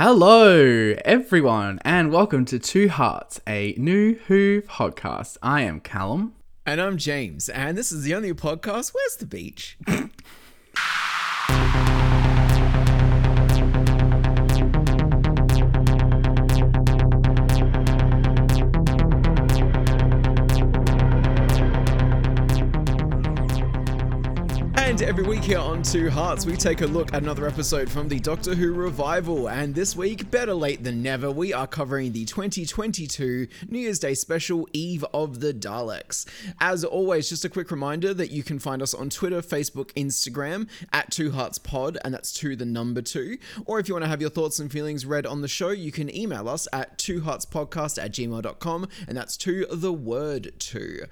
[0.00, 5.38] Hello, everyone, and welcome to Two Hearts, a new Who podcast.
[5.42, 6.34] I am Callum.
[6.64, 8.94] And I'm James, and this is the only podcast.
[8.94, 9.76] Where's the beach?
[24.98, 28.08] And every week here on Two Hearts, we take a look at another episode from
[28.08, 29.48] the Doctor Who revival.
[29.48, 34.14] And this week, better late than never, we are covering the 2022 New Year's Day
[34.14, 36.26] special, Eve of the Daleks.
[36.58, 40.68] As always, just a quick reminder that you can find us on Twitter, Facebook, Instagram
[40.92, 43.38] at Two Hearts Pod, and that's two the number two.
[43.66, 45.92] Or if you want to have your thoughts and feelings read on the show, you
[45.92, 51.04] can email us at two hearts podcast at gmail.com, and that's two the word two.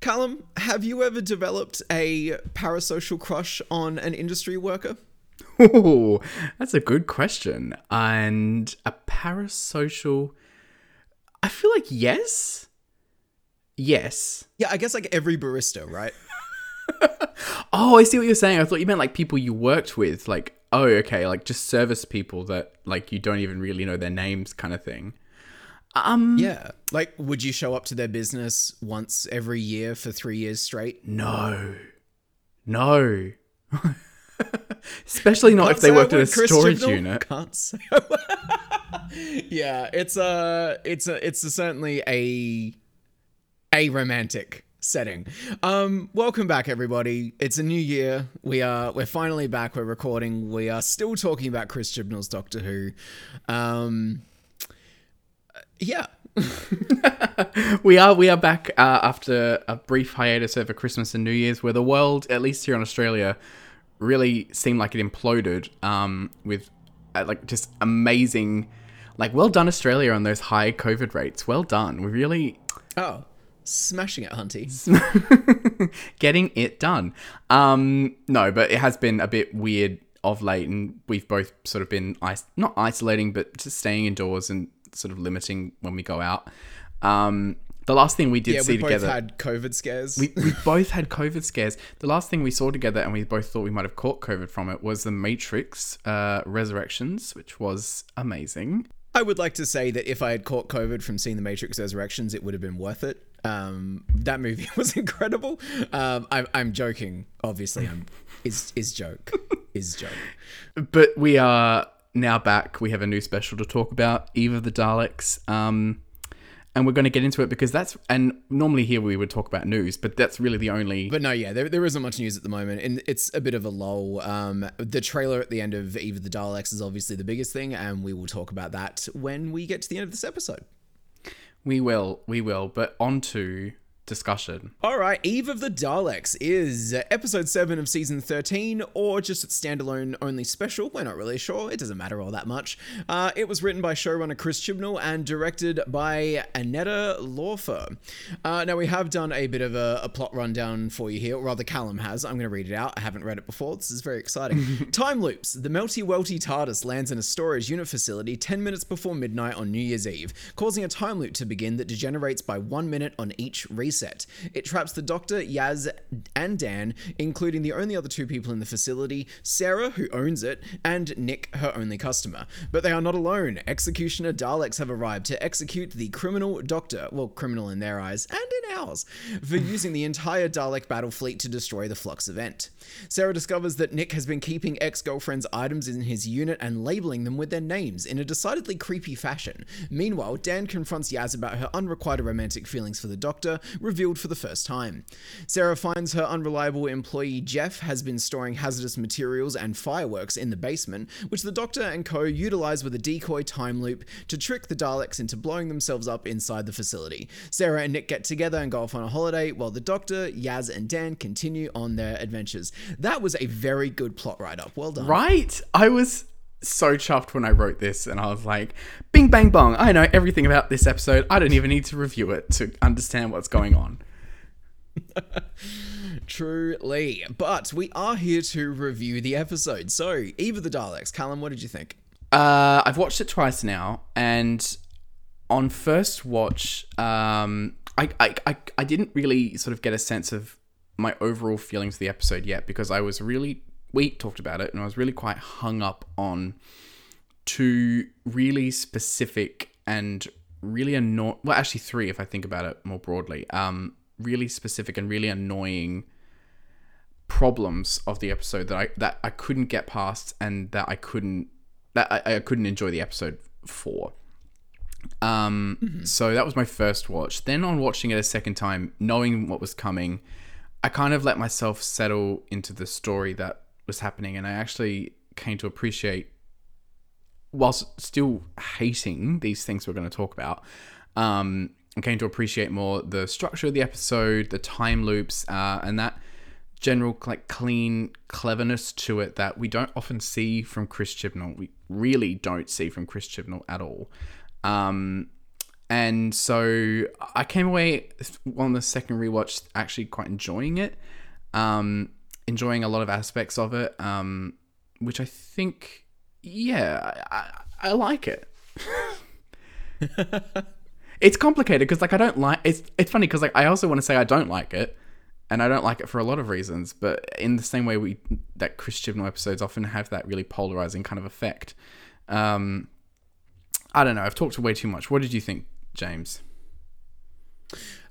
[0.00, 4.96] Callum, have you ever developed a parasocial crush on an industry worker?
[5.60, 6.20] Ooh,
[6.58, 7.74] that's a good question.
[7.90, 10.30] And a parasocial.
[11.42, 12.68] I feel like yes.
[13.76, 14.44] Yes.
[14.58, 16.12] Yeah, I guess like every barista, right?
[17.72, 18.58] Oh, I see what you're saying.
[18.60, 20.28] I thought you meant like people you worked with.
[20.28, 24.10] Like, oh, okay, like just service people that like you don't even really know their
[24.10, 25.14] names, kind of thing.
[25.94, 26.70] Um, Yeah.
[26.92, 31.06] Like, would you show up to their business once every year for three years straight?
[31.06, 31.74] no,
[32.66, 33.32] no.
[35.06, 37.28] Especially not if they worked at a storage unit.
[37.28, 37.78] Can't say.
[39.50, 42.72] yeah, it's a, it's a, it's a, certainly a,
[43.74, 45.26] a romantic setting.
[45.62, 47.34] Um, welcome back, everybody.
[47.38, 48.28] It's a new year.
[48.42, 49.76] We are, we're finally back.
[49.76, 50.50] We're recording.
[50.50, 52.90] We are still talking about Chris Chibnall's Doctor Who.
[53.46, 54.22] Um,
[55.80, 56.06] yeah.
[57.82, 61.62] we are we are back uh, after a brief hiatus over Christmas and New Year's,
[61.62, 63.36] where the world, at least here in Australia,
[63.98, 65.68] really seemed like it imploded.
[65.84, 66.70] Um, with
[67.14, 68.68] uh, like just amazing,
[69.18, 71.48] like well done Australia on those high COVID rates.
[71.48, 72.02] Well done.
[72.02, 72.58] We really
[72.96, 73.24] Oh,
[73.64, 74.68] smashing it, Hunty.
[76.18, 77.14] getting it done.
[77.48, 81.82] Um, no, but it has been a bit weird of late, and we've both sort
[81.82, 86.02] of been is- not isolating, but just staying indoors and sort of limiting when we
[86.02, 86.48] go out.
[87.02, 87.56] Um,
[87.86, 89.10] the last thing we did Yeah, see we both together.
[89.10, 90.16] had COVID scares.
[90.18, 91.76] we, we both had COVID scares.
[91.98, 94.48] The last thing we saw together, and we both thought we might have caught COVID
[94.50, 98.86] from it, was the Matrix uh, Resurrections, which was amazing.
[99.14, 101.80] I would like to say that if I had caught COVID from seeing The Matrix
[101.80, 103.26] Resurrections, it would have been worth it.
[103.42, 105.58] Um, that movie was incredible.
[105.92, 107.26] Um, I'm, I'm joking.
[107.42, 108.06] Obviously, I'm
[108.44, 109.32] is is joke
[109.74, 110.12] is joke.
[110.92, 112.80] But we are now back.
[112.80, 115.48] We have a new special to talk about, Eve of the Daleks.
[115.48, 116.02] Um,
[116.74, 119.48] and we're going to get into it because that's, and normally here we would talk
[119.48, 121.10] about news, but that's really the only.
[121.10, 123.54] But no, yeah, there, there isn't much news at the moment, and it's a bit
[123.54, 124.20] of a lull.
[124.20, 127.52] Um, the trailer at the end of Eve of the Daleks is obviously the biggest
[127.52, 130.22] thing, and we will talk about that when we get to the end of this
[130.22, 130.64] episode.
[131.64, 132.68] we will, we will.
[132.68, 133.72] But on to
[134.10, 134.72] discussion.
[134.82, 139.58] All right, Eve of the Daleks is episode 7 of season 13, or just its
[139.58, 140.90] standalone only special.
[140.90, 141.70] We're not really sure.
[141.70, 142.76] It doesn't matter all that much.
[143.08, 147.96] Uh, it was written by showrunner Chris Chibnall and directed by Annetta Laufer.
[148.44, 151.36] Uh, now, we have done a bit of a, a plot rundown for you here,
[151.36, 152.24] or rather, Callum has.
[152.24, 152.94] I'm going to read it out.
[152.96, 153.76] I haven't read it before.
[153.76, 154.86] This is very exciting.
[154.90, 155.52] Time loops.
[155.52, 159.70] The melty welty TARDIS lands in a storage unit facility 10 minutes before midnight on
[159.70, 163.32] New Year's Eve, causing a time loop to begin that degenerates by one minute on
[163.38, 163.99] each reset.
[164.54, 165.88] It traps the Doctor, Yaz,
[166.34, 170.62] and Dan, including the only other two people in the facility, Sarah, who owns it,
[170.84, 172.46] and Nick, her only customer.
[172.72, 173.60] But they are not alone.
[173.66, 178.40] Executioner Daleks have arrived to execute the criminal Doctor, well, criminal in their eyes, and
[178.40, 179.04] in ours,
[179.44, 182.70] for using the entire Dalek battle fleet to destroy the Flux event.
[183.08, 187.24] Sarah discovers that Nick has been keeping ex girlfriend's items in his unit and labeling
[187.24, 189.64] them with their names in a decidedly creepy fashion.
[189.90, 194.36] Meanwhile, Dan confronts Yaz about her unrequited romantic feelings for the Doctor, revealed for the
[194.36, 195.04] first time.
[195.48, 200.56] Sarah finds her unreliable employee Jeff has been storing hazardous materials and fireworks in the
[200.56, 204.76] basement, which the Doctor and co utilize with a decoy time loop to trick the
[204.76, 207.28] Daleks into blowing themselves up inside the facility.
[207.50, 210.70] Sarah and Nick get together and go off on a holiday, while the Doctor, Yaz,
[210.74, 212.70] and Dan continue on their adventures.
[212.96, 214.70] That was a very good plot write up.
[214.76, 215.08] Well done.
[215.08, 215.60] Right?
[215.74, 216.26] I was
[216.62, 218.74] so chuffed when I wrote this, and I was like,
[219.12, 219.76] bing, bang, bong.
[219.78, 221.26] I know everything about this episode.
[221.30, 223.98] I don't even need to review it to understand what's going on.
[226.26, 227.24] Truly.
[227.36, 229.90] But we are here to review the episode.
[229.90, 231.12] So, Eve of the Daleks.
[231.12, 231.96] Callum, what did you think?
[232.32, 234.76] Uh, I've watched it twice now, and
[235.48, 240.30] on first watch, um, I, I, I, I didn't really sort of get a sense
[240.30, 240.56] of
[240.96, 244.72] my overall feelings of the episode yet because I was really we talked about it
[244.72, 246.54] and I was really quite hung up on
[247.44, 250.26] two really specific and
[250.62, 251.36] really annoying.
[251.42, 253.48] Well, actually, three if I think about it more broadly.
[253.50, 256.04] Um, really specific and really annoying
[257.28, 261.48] problems of the episode that I that I couldn't get past and that I couldn't
[261.94, 264.12] that I, I couldn't enjoy the episode for.
[265.22, 266.04] Um, mm-hmm.
[266.04, 267.44] so that was my first watch.
[267.44, 270.20] Then on watching it a second time, knowing what was coming,
[270.84, 275.14] I kind of let myself settle into the story that was happening, and I actually
[275.34, 276.30] came to appreciate,
[277.52, 278.42] whilst still
[278.78, 280.62] hating these things we're going to talk about.
[281.16, 285.80] Um, I came to appreciate more the structure of the episode, the time loops, uh,
[285.82, 286.18] and that
[286.78, 291.56] general like clean cleverness to it that we don't often see from Chris Chibnall.
[291.56, 294.10] We really don't see from Chris Chibnall at all.
[294.62, 295.28] Um,
[295.90, 297.02] and so
[297.34, 298.10] I came away
[298.56, 300.94] on the second rewatch actually quite enjoying it,
[301.52, 302.10] um,
[302.50, 304.54] enjoying a lot of aspects of it, um,
[304.98, 306.04] which I think,
[306.42, 308.52] yeah, I, I like it.
[311.20, 312.82] it's complicated because like I don't like it's.
[312.98, 314.96] It's funny because like I also want to say I don't like it,
[315.48, 316.92] and I don't like it for a lot of reasons.
[316.92, 318.18] But in the same way we
[318.56, 321.74] that Chris Chibnall episodes often have that really polarizing kind of effect.
[322.28, 322.88] Um,
[323.94, 324.22] I don't know.
[324.22, 325.10] I've talked way too much.
[325.10, 326.42] What did you think, James?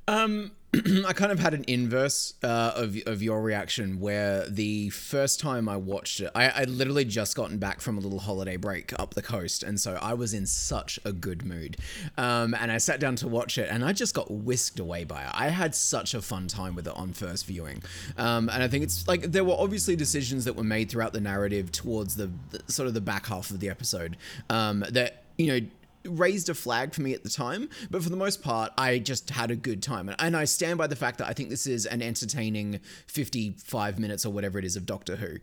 [0.09, 0.51] Um,
[1.07, 5.69] I kind of had an inverse uh, of of your reaction, where the first time
[5.69, 9.13] I watched it, I, I literally just gotten back from a little holiday break up
[9.13, 11.77] the coast, and so I was in such a good mood.
[12.17, 15.21] Um, and I sat down to watch it, and I just got whisked away by
[15.23, 15.29] it.
[15.31, 17.83] I had such a fun time with it on first viewing,
[18.17, 21.21] um, and I think it's like there were obviously decisions that were made throughout the
[21.21, 24.17] narrative towards the, the sort of the back half of the episode
[24.49, 25.67] um, that you know
[26.05, 29.29] raised a flag for me at the time, but for the most part, I just
[29.29, 30.13] had a good time.
[30.19, 34.25] And I stand by the fact that I think this is an entertaining 55 minutes
[34.25, 35.37] or whatever it is of Doctor Who.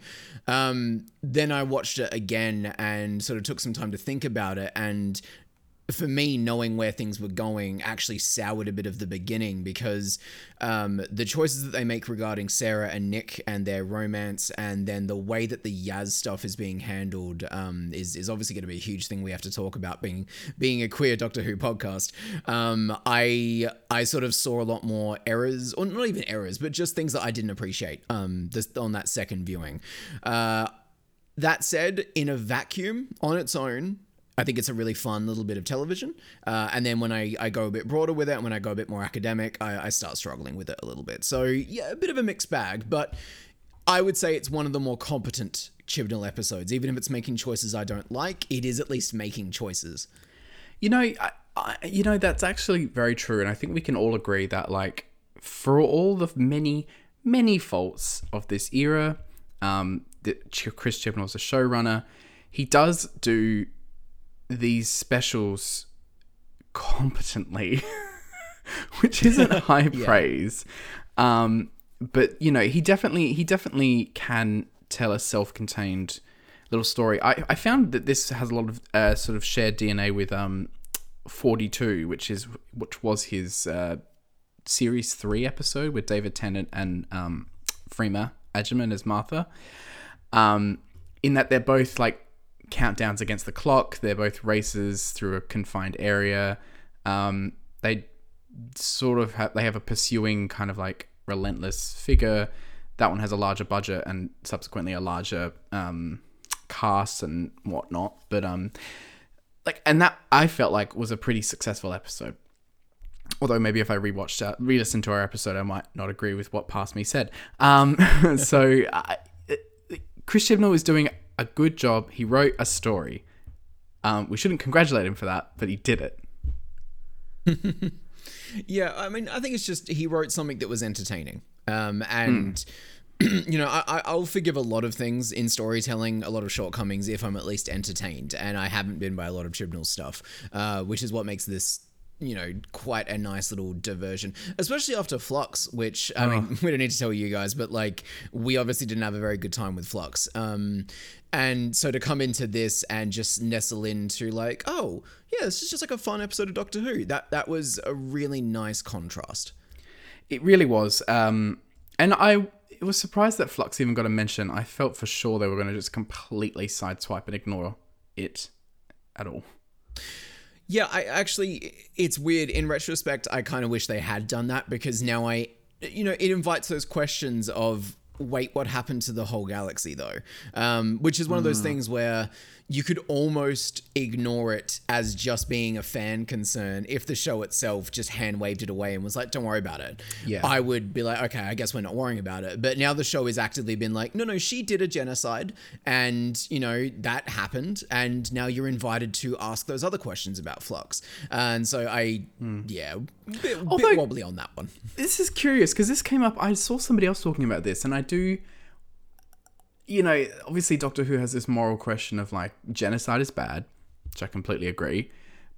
[0.51, 4.59] Um, then I watched it again and sort of took some time to think about
[4.59, 4.73] it.
[4.75, 5.21] And
[5.91, 10.19] for me, knowing where things were going actually soured a bit of the beginning because
[10.61, 15.07] um, the choices that they make regarding Sarah and Nick and their romance, and then
[15.07, 18.69] the way that the Yaz stuff is being handled, um, is is obviously going to
[18.69, 20.03] be a huge thing we have to talk about.
[20.03, 20.27] Being
[20.59, 22.13] being a queer Doctor Who podcast,
[22.49, 26.73] um, I I sort of saw a lot more errors, or not even errors, but
[26.73, 29.81] just things that I didn't appreciate um, this, on that second viewing.
[30.23, 30.67] Uh,
[31.37, 33.99] that said, in a vacuum on its own,
[34.39, 36.15] I think it's a really fun little bit of television.
[36.47, 38.59] Uh, and then when I, I go a bit broader with it, and when I
[38.59, 41.25] go a bit more academic, I, I start struggling with it a little bit.
[41.25, 43.15] So, yeah, a bit of a mixed bag, but
[43.87, 46.73] I would say it's one of the more competent Chibnall episodes.
[46.73, 50.09] Even if it's making choices I don't like, it is at least making choices.
[50.81, 53.97] You know, I, I, you know that's actually very true, and I think we can
[53.97, 55.07] all agree that like
[55.41, 56.87] for all the many
[57.25, 59.19] many faults of this era,
[59.63, 60.05] um,
[60.77, 62.05] Chris Chibnall's a showrunner.
[62.51, 63.67] He does do
[64.49, 65.87] these specials
[66.73, 67.83] competently,
[69.01, 70.05] which isn't high yeah.
[70.05, 70.65] praise.
[71.17, 71.71] Um,
[72.01, 76.21] but you know, he definitely he definitely can tell a self-contained
[76.71, 77.21] little story.
[77.23, 80.33] I, I found that this has a lot of uh, sort of shared DNA with
[80.33, 80.69] um
[81.29, 83.97] 42, which is which was his uh,
[84.65, 87.47] series three episode with David Tennant and um,
[87.91, 89.47] Freema Agyeman as Martha.
[90.33, 90.79] Um,
[91.23, 92.26] in that they're both like
[92.71, 93.99] countdowns against the clock.
[94.01, 96.59] They're both races through a confined area.
[97.05, 98.07] Um, they
[98.75, 102.49] sort of have they have a pursuing kind of like relentless figure.
[102.97, 106.21] That one has a larger budget and subsequently a larger um,
[106.69, 108.15] cast and whatnot.
[108.29, 108.73] But um,
[109.67, 112.37] like, and that I felt like was a pretty successful episode.
[113.41, 116.53] Although maybe if I rewatched, uh, re-listened to our episode, I might not agree with
[116.53, 117.33] what past me said.
[117.59, 117.97] Um,
[118.39, 118.83] so
[120.27, 121.09] Chris Chibnall is doing
[121.39, 122.11] a good job.
[122.11, 123.25] He wrote a story.
[124.05, 126.21] Um, we shouldn't congratulate him for that, but he did it.
[128.67, 131.43] yeah, I mean, I think it's just he wrote something that was entertaining.
[131.69, 132.55] Um, and.
[132.57, 132.67] Mm.
[133.49, 137.09] you know, I, I'll forgive a lot of things in storytelling, a lot of shortcomings,
[137.09, 138.35] if I'm at least entertained.
[138.35, 141.47] And I haven't been by a lot of Chibnall stuff, uh, which is what makes
[141.47, 141.81] this
[142.19, 146.59] you know, quite a nice little diversion, especially after Flux, which I mean, oh.
[146.63, 149.37] we don't need to tell you guys, but like we obviously didn't have a very
[149.37, 150.29] good time with Flux.
[150.35, 150.87] Um,
[151.33, 155.71] and so to come into this and just nestle into like, oh yeah, this is
[155.71, 157.05] just like a fun episode of Doctor Who.
[157.05, 159.53] That that was a really nice contrast.
[160.31, 161.03] It really was.
[161.09, 161.61] Um,
[161.99, 162.47] and I
[162.81, 164.51] was surprised that Flux even got a mention.
[164.51, 167.77] I felt for sure they were going to just completely sideswipe and ignore
[168.17, 168.51] it
[169.15, 169.45] at all.
[170.69, 172.51] Yeah, I actually, it's weird.
[172.51, 175.49] In retrospect, I kind of wish they had done that because now I,
[175.81, 180.19] you know, it invites those questions of wait, what happened to the whole galaxy though?
[180.55, 182.31] Um, which is one of those things where
[182.69, 187.93] you could almost ignore it as just being a fan concern if the show itself
[187.93, 190.03] just hand waved it away and was like, don't worry about it.
[190.27, 190.41] Yeah.
[190.43, 192.61] I would be like, okay, I guess we're not worrying about it.
[192.61, 195.53] But now the show has actively been like, no, no, she did a genocide
[195.85, 197.85] and, you know, that happened.
[197.89, 201.03] And now you're invited to ask those other questions about Flux.
[201.31, 202.63] And so I, hmm.
[202.67, 202.97] yeah,
[203.43, 204.71] bit, Although- bit wobbly on that one.
[204.97, 206.37] this is curious because this came up.
[206.43, 208.39] I saw somebody else talking about this, and I do.
[209.87, 213.65] You know, obviously, Doctor Who has this moral question of like genocide is bad,
[214.11, 215.11] which I completely agree.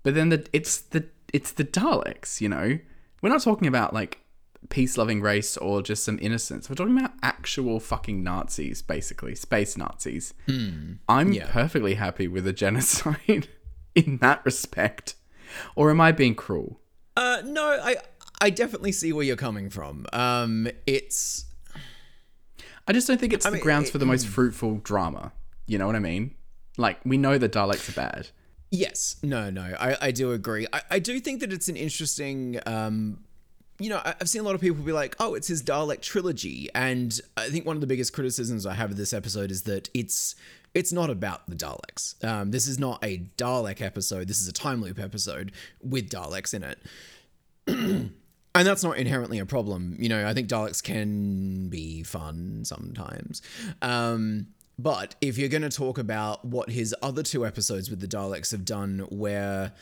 [0.02, 2.40] But then the it's the it's the Daleks.
[2.40, 2.78] You know,
[3.22, 4.20] we're not talking about like
[4.68, 6.68] peace loving race or just some innocents.
[6.68, 10.34] We're talking about actual fucking Nazis, basically space Nazis.
[11.08, 13.48] I'm perfectly happy with a genocide
[13.94, 15.14] in that respect.
[15.74, 16.80] Or am I being cruel?
[17.16, 17.96] Uh, no, I
[18.40, 20.06] I definitely see where you're coming from.
[20.12, 21.46] Um, it's
[22.88, 25.32] I just don't think it's the mean, grounds it- for the most fruitful drama.
[25.66, 26.34] You know what I mean?
[26.78, 28.28] Like we know the Daleks are bad.
[28.70, 30.66] yes, no, no, I I do agree.
[30.72, 33.24] I I do think that it's an interesting um.
[33.80, 36.00] You know, I- I've seen a lot of people be like, "Oh, it's his Dalek
[36.02, 39.62] trilogy," and I think one of the biggest criticisms I have of this episode is
[39.62, 40.34] that it's
[40.74, 42.22] it's not about the Daleks.
[42.24, 44.26] Um, this is not a Dalek episode.
[44.28, 46.78] This is a time loop episode with Daleks in it.
[48.54, 49.96] and that's not inherently a problem.
[49.98, 53.42] You know, I think Daleks can be fun sometimes.
[53.82, 58.06] Um, but if you're going to talk about what his other two episodes with the
[58.06, 59.72] Daleks have done, where,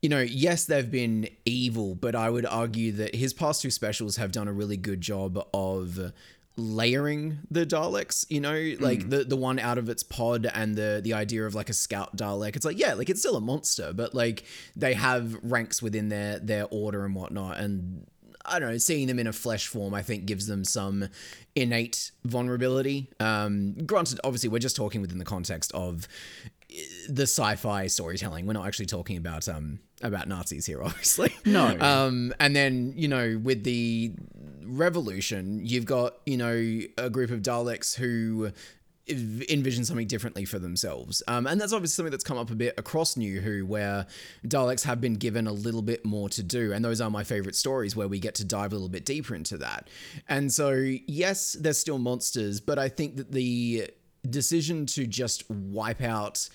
[0.00, 4.16] you know, yes, they've been evil, but I would argue that his past two specials
[4.16, 6.12] have done a really good job of
[6.58, 11.00] layering the Daleks, you know, like the the one out of its pod and the
[11.02, 12.56] the idea of like a scout Dalek.
[12.56, 14.44] It's like, yeah, like it's still a monster, but like
[14.76, 17.58] they have ranks within their their order and whatnot.
[17.58, 18.06] And
[18.44, 21.08] I don't know, seeing them in a flesh form, I think gives them some
[21.54, 23.08] innate vulnerability.
[23.20, 26.08] Um, granted, obviously, we're just talking within the context of
[27.08, 28.46] the sci-fi storytelling.
[28.46, 31.32] We're not actually talking about um about Nazis here, obviously.
[31.44, 31.78] No.
[31.80, 34.12] Um, and then you know, with the
[34.64, 38.52] revolution, you've got you know a group of Daleks who
[39.10, 41.22] envision something differently for themselves.
[41.28, 44.06] Um, and that's obviously something that's come up a bit across New Who, where
[44.46, 46.72] Daleks have been given a little bit more to do.
[46.72, 49.34] And those are my favorite stories where we get to dive a little bit deeper
[49.34, 49.88] into that.
[50.28, 53.90] And so, yes, they're still monsters, but I think that the
[54.30, 56.48] decision to just wipe out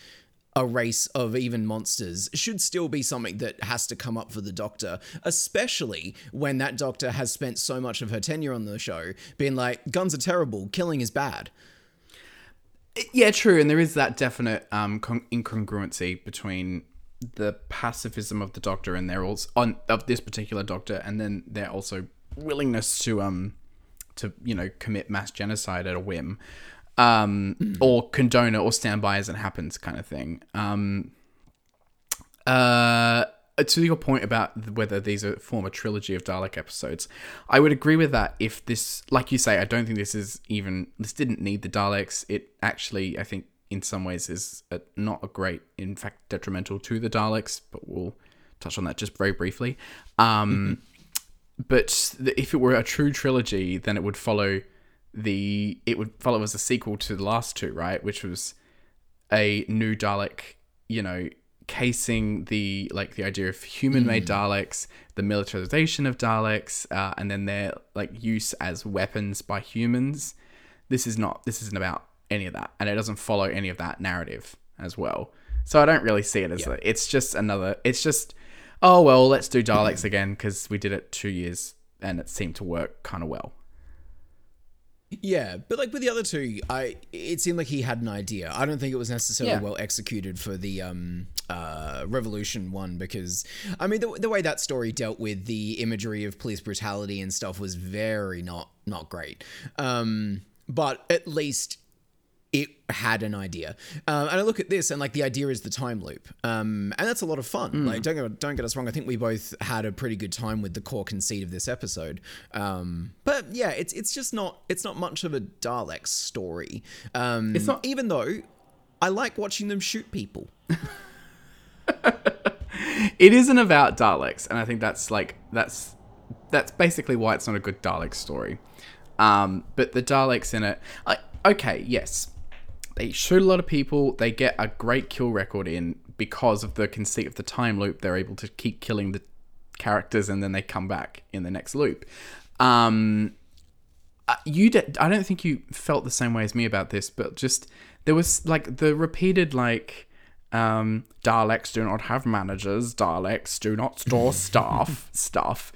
[0.56, 4.42] a race of even monsters should still be something that has to come up for
[4.42, 8.78] the doctor, especially when that doctor has spent so much of her tenure on the
[8.78, 11.50] show being like, guns are terrible, killing is bad.
[13.12, 16.84] Yeah, true, and there is that definite um, con- incongruency between
[17.36, 21.44] the pacifism of the Doctor and their also on of this particular Doctor, and then
[21.48, 23.56] their also willingness to um
[24.16, 26.38] to you know commit mass genocide at a whim,
[26.98, 30.42] um, or condone it or stand by as it happens, kind of thing.
[30.54, 31.12] Um,
[32.46, 33.26] uh,
[33.66, 37.08] to your point about whether these are form a trilogy of Dalek episodes,
[37.50, 38.36] I would agree with that.
[38.40, 41.70] If this, like you say, I don't think this is even this didn't need the
[41.70, 42.26] Daleks.
[42.30, 46.80] It actually, I think, in some ways, is a, not a great, in fact, detrimental
[46.80, 47.62] to the Daleks.
[47.72, 48.16] But we'll
[48.60, 49.78] touch on that just very briefly.
[50.18, 50.82] Um,
[51.68, 54.62] but if it were a true trilogy, then it would follow
[55.14, 58.04] the it would follow as a sequel to the last two, right?
[58.04, 58.56] Which was
[59.32, 60.56] a new Dalek,
[60.88, 61.30] you know,
[61.68, 67.46] casing the like the idea of human-made Daleks, the militarization of Daleks, uh, and then
[67.46, 70.36] their like use as weapons by humans.
[70.90, 71.44] This is not.
[71.46, 74.98] This isn't about any of that, and it doesn't follow any of that narrative as
[74.98, 75.32] well.
[75.66, 77.78] So I don't really see it as a, it's just another.
[77.84, 78.36] It's just
[78.82, 82.56] oh well, let's do Daleks again because we did it two years and it seemed
[82.56, 83.54] to work kind of well.
[85.22, 88.52] Yeah, but like with the other two, I it seemed like he had an idea.
[88.54, 89.62] I don't think it was necessarily Yeah.
[89.62, 93.46] well executed for the um uh Revolution one because
[93.80, 97.34] I mean the, the way that story dealt with the imagery of police brutality and
[97.34, 99.44] stuff was very not not great.
[99.78, 101.78] Um but at least
[102.54, 103.76] it had an idea.
[104.08, 106.28] Um, and I look at this and like the idea is the time loop.
[106.44, 107.86] Um, and that's a lot of fun.
[107.88, 108.88] Like don't get, don't get us wrong.
[108.88, 111.68] I think we both had a pretty good time with the core conceit of this
[111.68, 112.22] episode.
[112.54, 116.84] Um, but yeah, it's it's just not it's not much of a Dalek story.
[117.16, 118.42] Um, It's not- even though
[119.02, 120.48] I like watching them shoot people.
[123.20, 125.96] it isn't about Daleks, and I think that's like that's
[126.52, 128.60] that's basically why it's not a good Dalek story.
[129.20, 132.30] Um, but the Daleks in it, I, okay, yes,
[132.96, 134.14] they shoot a lot of people.
[134.14, 138.02] They get a great kill record in because of the conceit of the time loop.
[138.02, 139.22] They're able to keep killing the
[139.78, 142.06] characters, and then they come back in the next loop.
[142.60, 143.34] Um,
[144.28, 147.10] uh, you did, I don't think you felt the same way as me about this,
[147.10, 147.70] but just
[148.06, 150.08] there was like the repeated like
[150.52, 155.74] um, Daleks do not have managers, Daleks do not store staff stuff.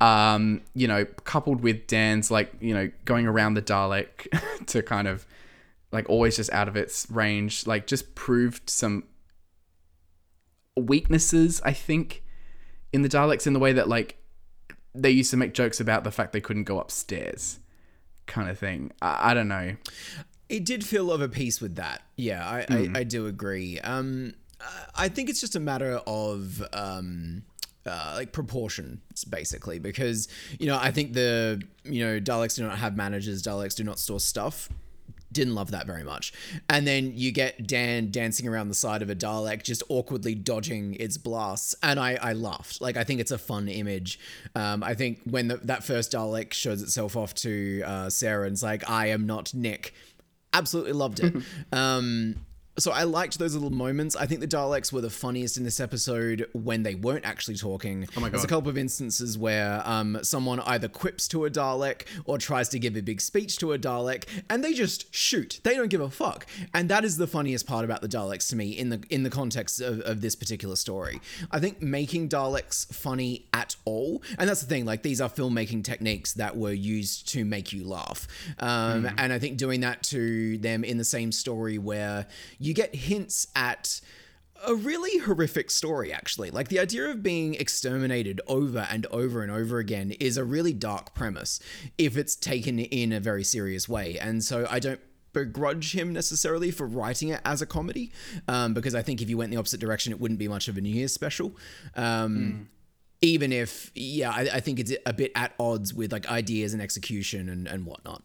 [0.00, 4.28] Um, you know, coupled with Dan's like, you know, going around the Dalek
[4.66, 5.26] to kind of
[5.92, 9.04] like always just out of its range, like just proved some
[10.76, 12.22] weaknesses, I think,
[12.92, 14.16] in the Daleks in the way that like
[14.94, 17.58] they used to make jokes about the fact they couldn't go upstairs,
[18.26, 18.92] kind of thing.
[19.02, 19.76] I, I don't know.
[20.48, 22.02] It did feel of a piece with that.
[22.16, 22.96] Yeah, I, Hmm.
[22.96, 23.78] I, I do agree.
[23.80, 24.34] Um,
[24.94, 27.42] I think it's just a matter of um,
[27.86, 30.26] uh, like proportions, basically, because
[30.58, 33.98] you know I think the you know Daleks do not have managers, Daleks do not
[33.98, 34.68] store stuff.
[35.30, 36.32] Didn't love that very much.
[36.70, 40.94] And then you get Dan dancing around the side of a Dalek, just awkwardly dodging
[40.94, 41.74] its blasts.
[41.82, 42.80] And I, I laughed.
[42.80, 44.18] Like, I think it's a fun image.
[44.54, 48.52] Um, I think when the, that first Dalek shows itself off to uh, Sarah and
[48.52, 49.92] it's like, I am not Nick.
[50.54, 51.34] Absolutely loved it.
[51.72, 52.36] um,
[52.78, 54.14] so I liked those little moments.
[54.16, 58.06] I think the Daleks were the funniest in this episode when they weren't actually talking.
[58.16, 58.34] Oh my god!
[58.34, 62.68] There's a couple of instances where um, someone either quips to a Dalek or tries
[62.70, 65.60] to give a big speech to a Dalek, and they just shoot.
[65.64, 66.46] They don't give a fuck.
[66.72, 69.30] And that is the funniest part about the Daleks to me in the in the
[69.30, 71.20] context of, of this particular story.
[71.50, 74.84] I think making Daleks funny at all, and that's the thing.
[74.84, 79.38] Like these are filmmaking techniques that were used to make you laugh, um, and I
[79.38, 82.26] think doing that to them in the same story where
[82.58, 84.00] you get hints at
[84.66, 86.50] a really horrific story, actually.
[86.50, 90.72] Like the idea of being exterminated over and over and over again is a really
[90.72, 91.60] dark premise
[91.96, 94.18] if it's taken in a very serious way.
[94.18, 95.00] And so I don't
[95.32, 98.10] begrudge him necessarily for writing it as a comedy,
[98.48, 100.76] um, because I think if you went the opposite direction, it wouldn't be much of
[100.76, 101.56] a New Year's special.
[101.94, 102.68] Um,
[103.20, 106.80] Even if, yeah, I, I think it's a bit at odds with like ideas and
[106.80, 108.22] execution and, and whatnot.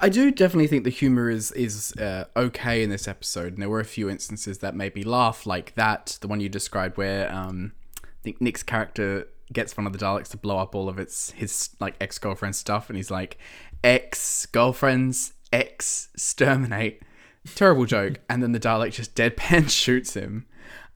[0.00, 3.68] I do definitely think the humor is is uh, okay in this episode, and there
[3.68, 7.32] were a few instances that made me laugh, like that, the one you described, where
[7.32, 7.72] um,
[8.04, 11.32] I think Nick's character gets one of the Daleks to blow up all of its
[11.32, 13.38] his like ex girlfriend stuff, and he's like,
[13.82, 17.02] "Ex girlfriends, ex exterminate."
[17.54, 20.46] Terrible joke, and then the Dalek just deadpan shoots him.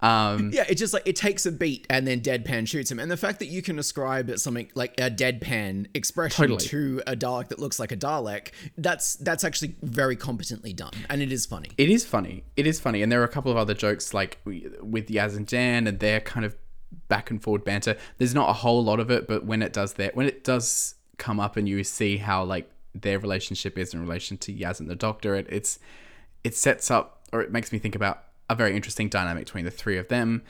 [0.03, 2.99] Um, Yeah, it just like it takes a beat and then deadpan shoots him.
[2.99, 6.67] And the fact that you can ascribe something like a deadpan expression Totally.
[6.69, 11.23] to a Dalek that looks like a Dalek, that's that's actually very competently done, and
[11.23, 11.69] it is funny.
[11.79, 12.45] It is funny.
[12.57, 15.47] It is funny, and there are a couple of other jokes like with Yaz and
[15.47, 16.57] Dan and their kind of
[17.09, 17.97] back and forward banter.
[18.19, 20.97] There's not a whole lot of it, but when it does that, when it does
[21.19, 24.91] come up, and you see how like their relationship is in relation to Yaz and
[24.91, 25.79] the Doctor, it, it's
[26.45, 29.71] it sets up or it makes me think about a very interesting dynamic between the
[29.71, 30.43] three of them.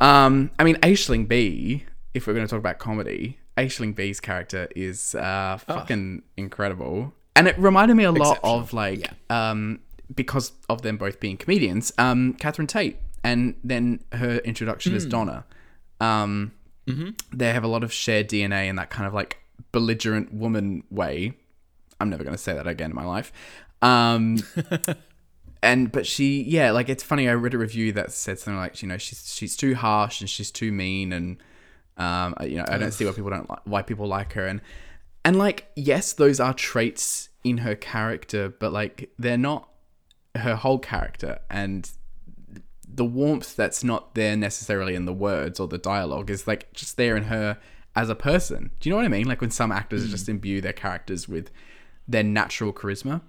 [0.00, 1.84] Um, I mean, Aisling Bea.
[2.14, 7.48] If we're going to talk about comedy, Aisling Bea's character is uh, fucking incredible, and
[7.48, 9.80] it reminded me a lot of like um,
[10.14, 15.44] because of them both being comedians, um, Catherine Tate, and then her introduction as Donna.
[16.00, 16.52] Um,
[17.32, 19.38] They have a lot of shared DNA in that kind of like
[19.72, 21.32] belligerent woman way.
[21.98, 23.32] I'm never going to say that again in my life.
[23.82, 24.38] Um,
[25.64, 27.28] and but she, yeah, like it's funny.
[27.28, 30.28] I read a review that said something like, you know, she's she's too harsh and
[30.28, 31.38] she's too mean, and
[31.96, 34.60] um, you know, I don't see why people don't like why people like her, and
[35.24, 39.68] and like yes, those are traits in her character, but like they're not
[40.36, 41.90] her whole character, and
[42.86, 46.96] the warmth that's not there necessarily in the words or the dialogue is like just
[46.96, 47.58] there in her
[47.96, 48.70] as a person.
[48.80, 49.26] Do you know what I mean?
[49.26, 51.50] Like when some actors just imbue their characters with
[52.06, 53.22] their natural charisma.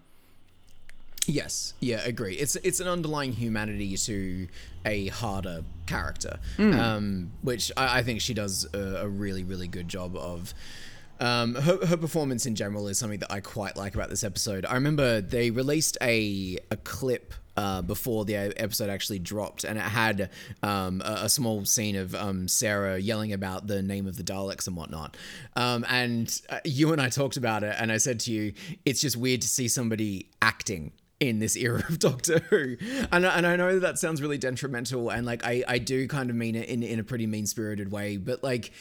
[1.27, 2.35] Yes, yeah, agree.
[2.35, 4.47] It's it's an underlying humanity to
[4.85, 6.73] a harder character, Hmm.
[6.73, 10.53] um, which I, I think she does a, a really really good job of.
[11.17, 14.65] Um, her, her performance in general is something that I quite like about this episode.
[14.65, 19.81] I remember they released a a clip uh, before the episode actually dropped, and it
[19.83, 20.29] had
[20.61, 24.67] um, a, a small scene of um, Sarah yelling about the name of the Daleks
[24.67, 25.15] and whatnot.
[25.55, 28.51] Um, and uh, you and I talked about it, and I said to you,
[28.83, 32.77] it's just weird to see somebody acting in this era of Doctor Who.
[33.11, 36.07] And, I- and I know that, that sounds really detrimental, and like I, I do
[36.07, 38.71] kind of mean it in, in a pretty mean spirited way, but like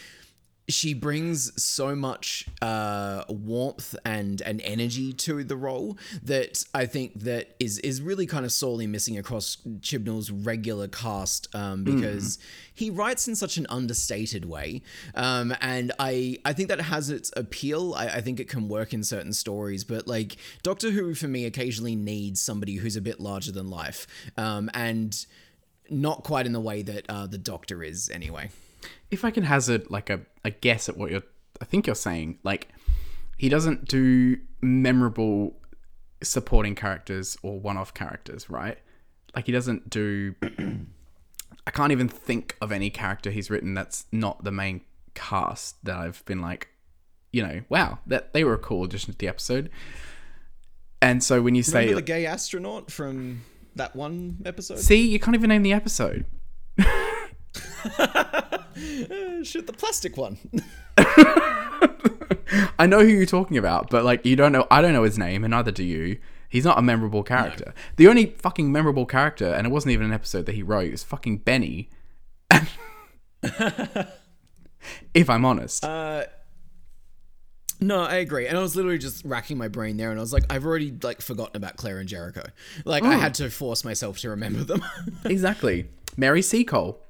[0.68, 7.20] she brings so much uh, warmth and and energy to the role that I think
[7.20, 12.38] that is is really kind of sorely missing across Chibnall's regular cast um, because
[12.72, 14.83] he writes in such an understated way,
[15.14, 17.94] um, and I I think that has its appeal.
[17.94, 21.44] I, I think it can work in certain stories, but like Doctor Who for me
[21.44, 24.07] occasionally needs somebody who's a bit larger than life,
[24.38, 25.27] um, and
[25.90, 28.50] not quite in the way that uh, the Doctor is anyway.
[29.11, 31.23] If I can hazard like a, a guess at what you're,
[31.61, 32.68] I think you're saying, like
[33.37, 35.55] he doesn't do memorable
[36.23, 38.79] supporting characters or one-off characters, right?
[39.35, 40.35] Like he doesn't do.
[41.66, 44.83] I can't even think of any character he's written that's not the main
[45.14, 46.68] cast that I've been like,
[47.33, 49.70] you know, wow, that they were a cool addition to the episode.
[51.01, 53.42] And so when you say, Remember the gay astronaut from
[53.77, 54.79] that one episode?
[54.79, 56.27] see, you can't even name the episode.
[59.44, 60.38] Shit, the plastic one.
[62.78, 64.66] I know who you're talking about, but like you don't know.
[64.70, 66.18] I don't know his name, and neither do you.
[66.48, 67.74] He's not a memorable character.
[67.96, 71.02] The only fucking memorable character, and it wasn't even an episode that he wrote, is
[71.02, 71.88] fucking Benny.
[75.14, 76.24] if I'm honest, Uh,
[77.80, 78.46] no, I agree.
[78.46, 80.92] And I was literally just racking my brain there, and I was like, I've already
[81.02, 82.44] like forgotten about Claire and Jericho.
[82.84, 84.84] Like, I had to force myself to remember them.
[85.24, 85.88] exactly.
[86.16, 87.00] Mary Seacole.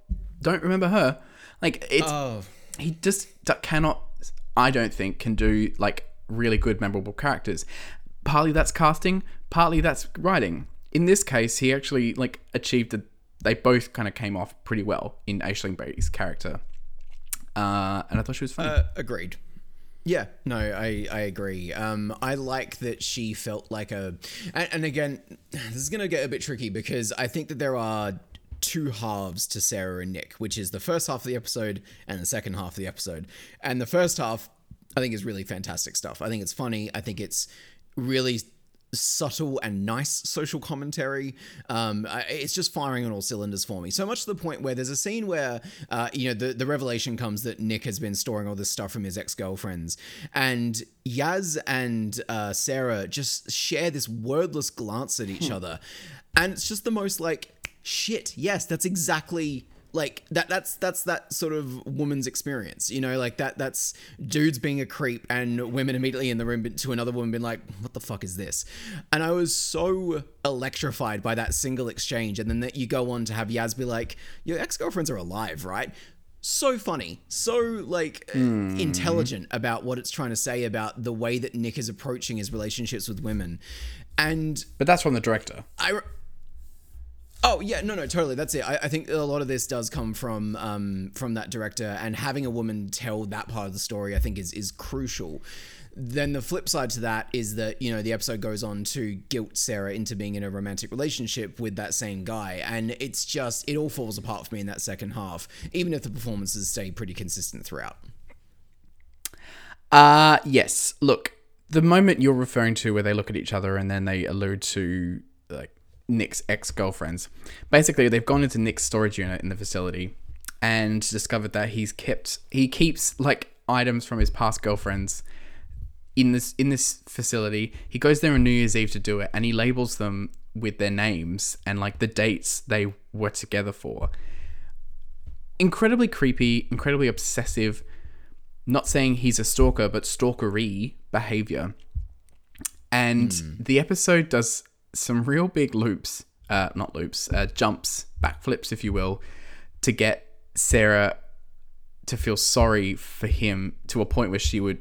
[0.40, 1.18] Don't remember her.
[1.64, 2.42] Like it's oh,
[2.78, 3.28] he just
[3.62, 4.02] cannot.
[4.54, 7.64] I don't think can do like really good memorable characters.
[8.22, 10.66] Partly that's casting, partly that's writing.
[10.92, 12.92] In this case, he actually like achieved.
[12.92, 13.02] A,
[13.42, 16.60] they both kind of came off pretty well in Aisling Bates' character,
[17.56, 18.68] uh, and I thought she was funny.
[18.68, 19.36] uh, agreed.
[20.04, 21.72] Yeah, no, I, I agree.
[21.72, 24.16] Um, I like that she felt like a,
[24.52, 27.74] and, and again, this is gonna get a bit tricky because I think that there
[27.74, 28.20] are
[28.64, 32.20] two halves to Sarah and Nick, which is the first half of the episode and
[32.20, 33.26] the second half of the episode.
[33.60, 34.48] And the first half,
[34.96, 36.22] I think, is really fantastic stuff.
[36.22, 36.90] I think it's funny.
[36.94, 37.48] I think it's
[37.96, 38.40] really
[38.92, 41.34] subtle and nice social commentary.
[41.68, 43.90] Um, it's just firing on all cylinders for me.
[43.90, 46.66] So much to the point where there's a scene where, uh, you know, the, the
[46.66, 49.96] revelation comes that Nick has been storing all this stuff from his ex girlfriends.
[50.32, 55.80] And Yaz and uh, Sarah just share this wordless glance at each other.
[56.36, 57.50] And it's just the most like,
[57.84, 63.16] shit, yes, that's exactly like that that's that's that sort of woman's experience you know
[63.16, 63.94] like that that's
[64.26, 67.60] dudes being a creep and women immediately in the room to another woman being like
[67.78, 68.64] what the fuck is this
[69.12, 73.24] and i was so electrified by that single exchange and then that you go on
[73.24, 75.94] to have yaz be like your ex-girlfriends are alive right
[76.40, 78.76] so funny so like uh, hmm.
[78.80, 82.52] intelligent about what it's trying to say about the way that nick is approaching his
[82.52, 83.60] relationships with women
[84.18, 85.64] and but that's from the director.
[85.78, 86.00] I.
[87.46, 88.34] Oh yeah, no, no, totally.
[88.34, 88.66] That's it.
[88.66, 92.16] I, I think a lot of this does come from um, from that director, and
[92.16, 95.42] having a woman tell that part of the story, I think, is is crucial.
[95.94, 99.16] Then the flip side to that is that you know the episode goes on to
[99.16, 103.68] guilt Sarah into being in a romantic relationship with that same guy, and it's just
[103.68, 106.90] it all falls apart for me in that second half, even if the performances stay
[106.90, 107.98] pretty consistent throughout.
[109.92, 110.94] Uh yes.
[111.00, 111.32] Look,
[111.68, 114.62] the moment you're referring to where they look at each other and then they allude
[114.62, 115.20] to
[116.08, 117.28] Nick's ex-girlfriends.
[117.70, 120.16] Basically, they've gone into Nick's storage unit in the facility
[120.60, 125.22] and discovered that he's kept he keeps like items from his past girlfriends
[126.16, 127.72] in this in this facility.
[127.88, 130.78] He goes there on New Year's Eve to do it and he labels them with
[130.78, 134.10] their names and like the dates they were together for.
[135.58, 137.84] Incredibly creepy, incredibly obsessive
[138.66, 141.74] not saying he's a stalker, but stalkery behavior.
[142.90, 143.62] And hmm.
[143.62, 148.92] the episode does some real big loops, uh, not loops, uh, jumps, backflips, if you
[148.92, 149.20] will,
[149.82, 151.18] to get Sarah
[152.06, 154.78] to feel sorry for him to a point where she would,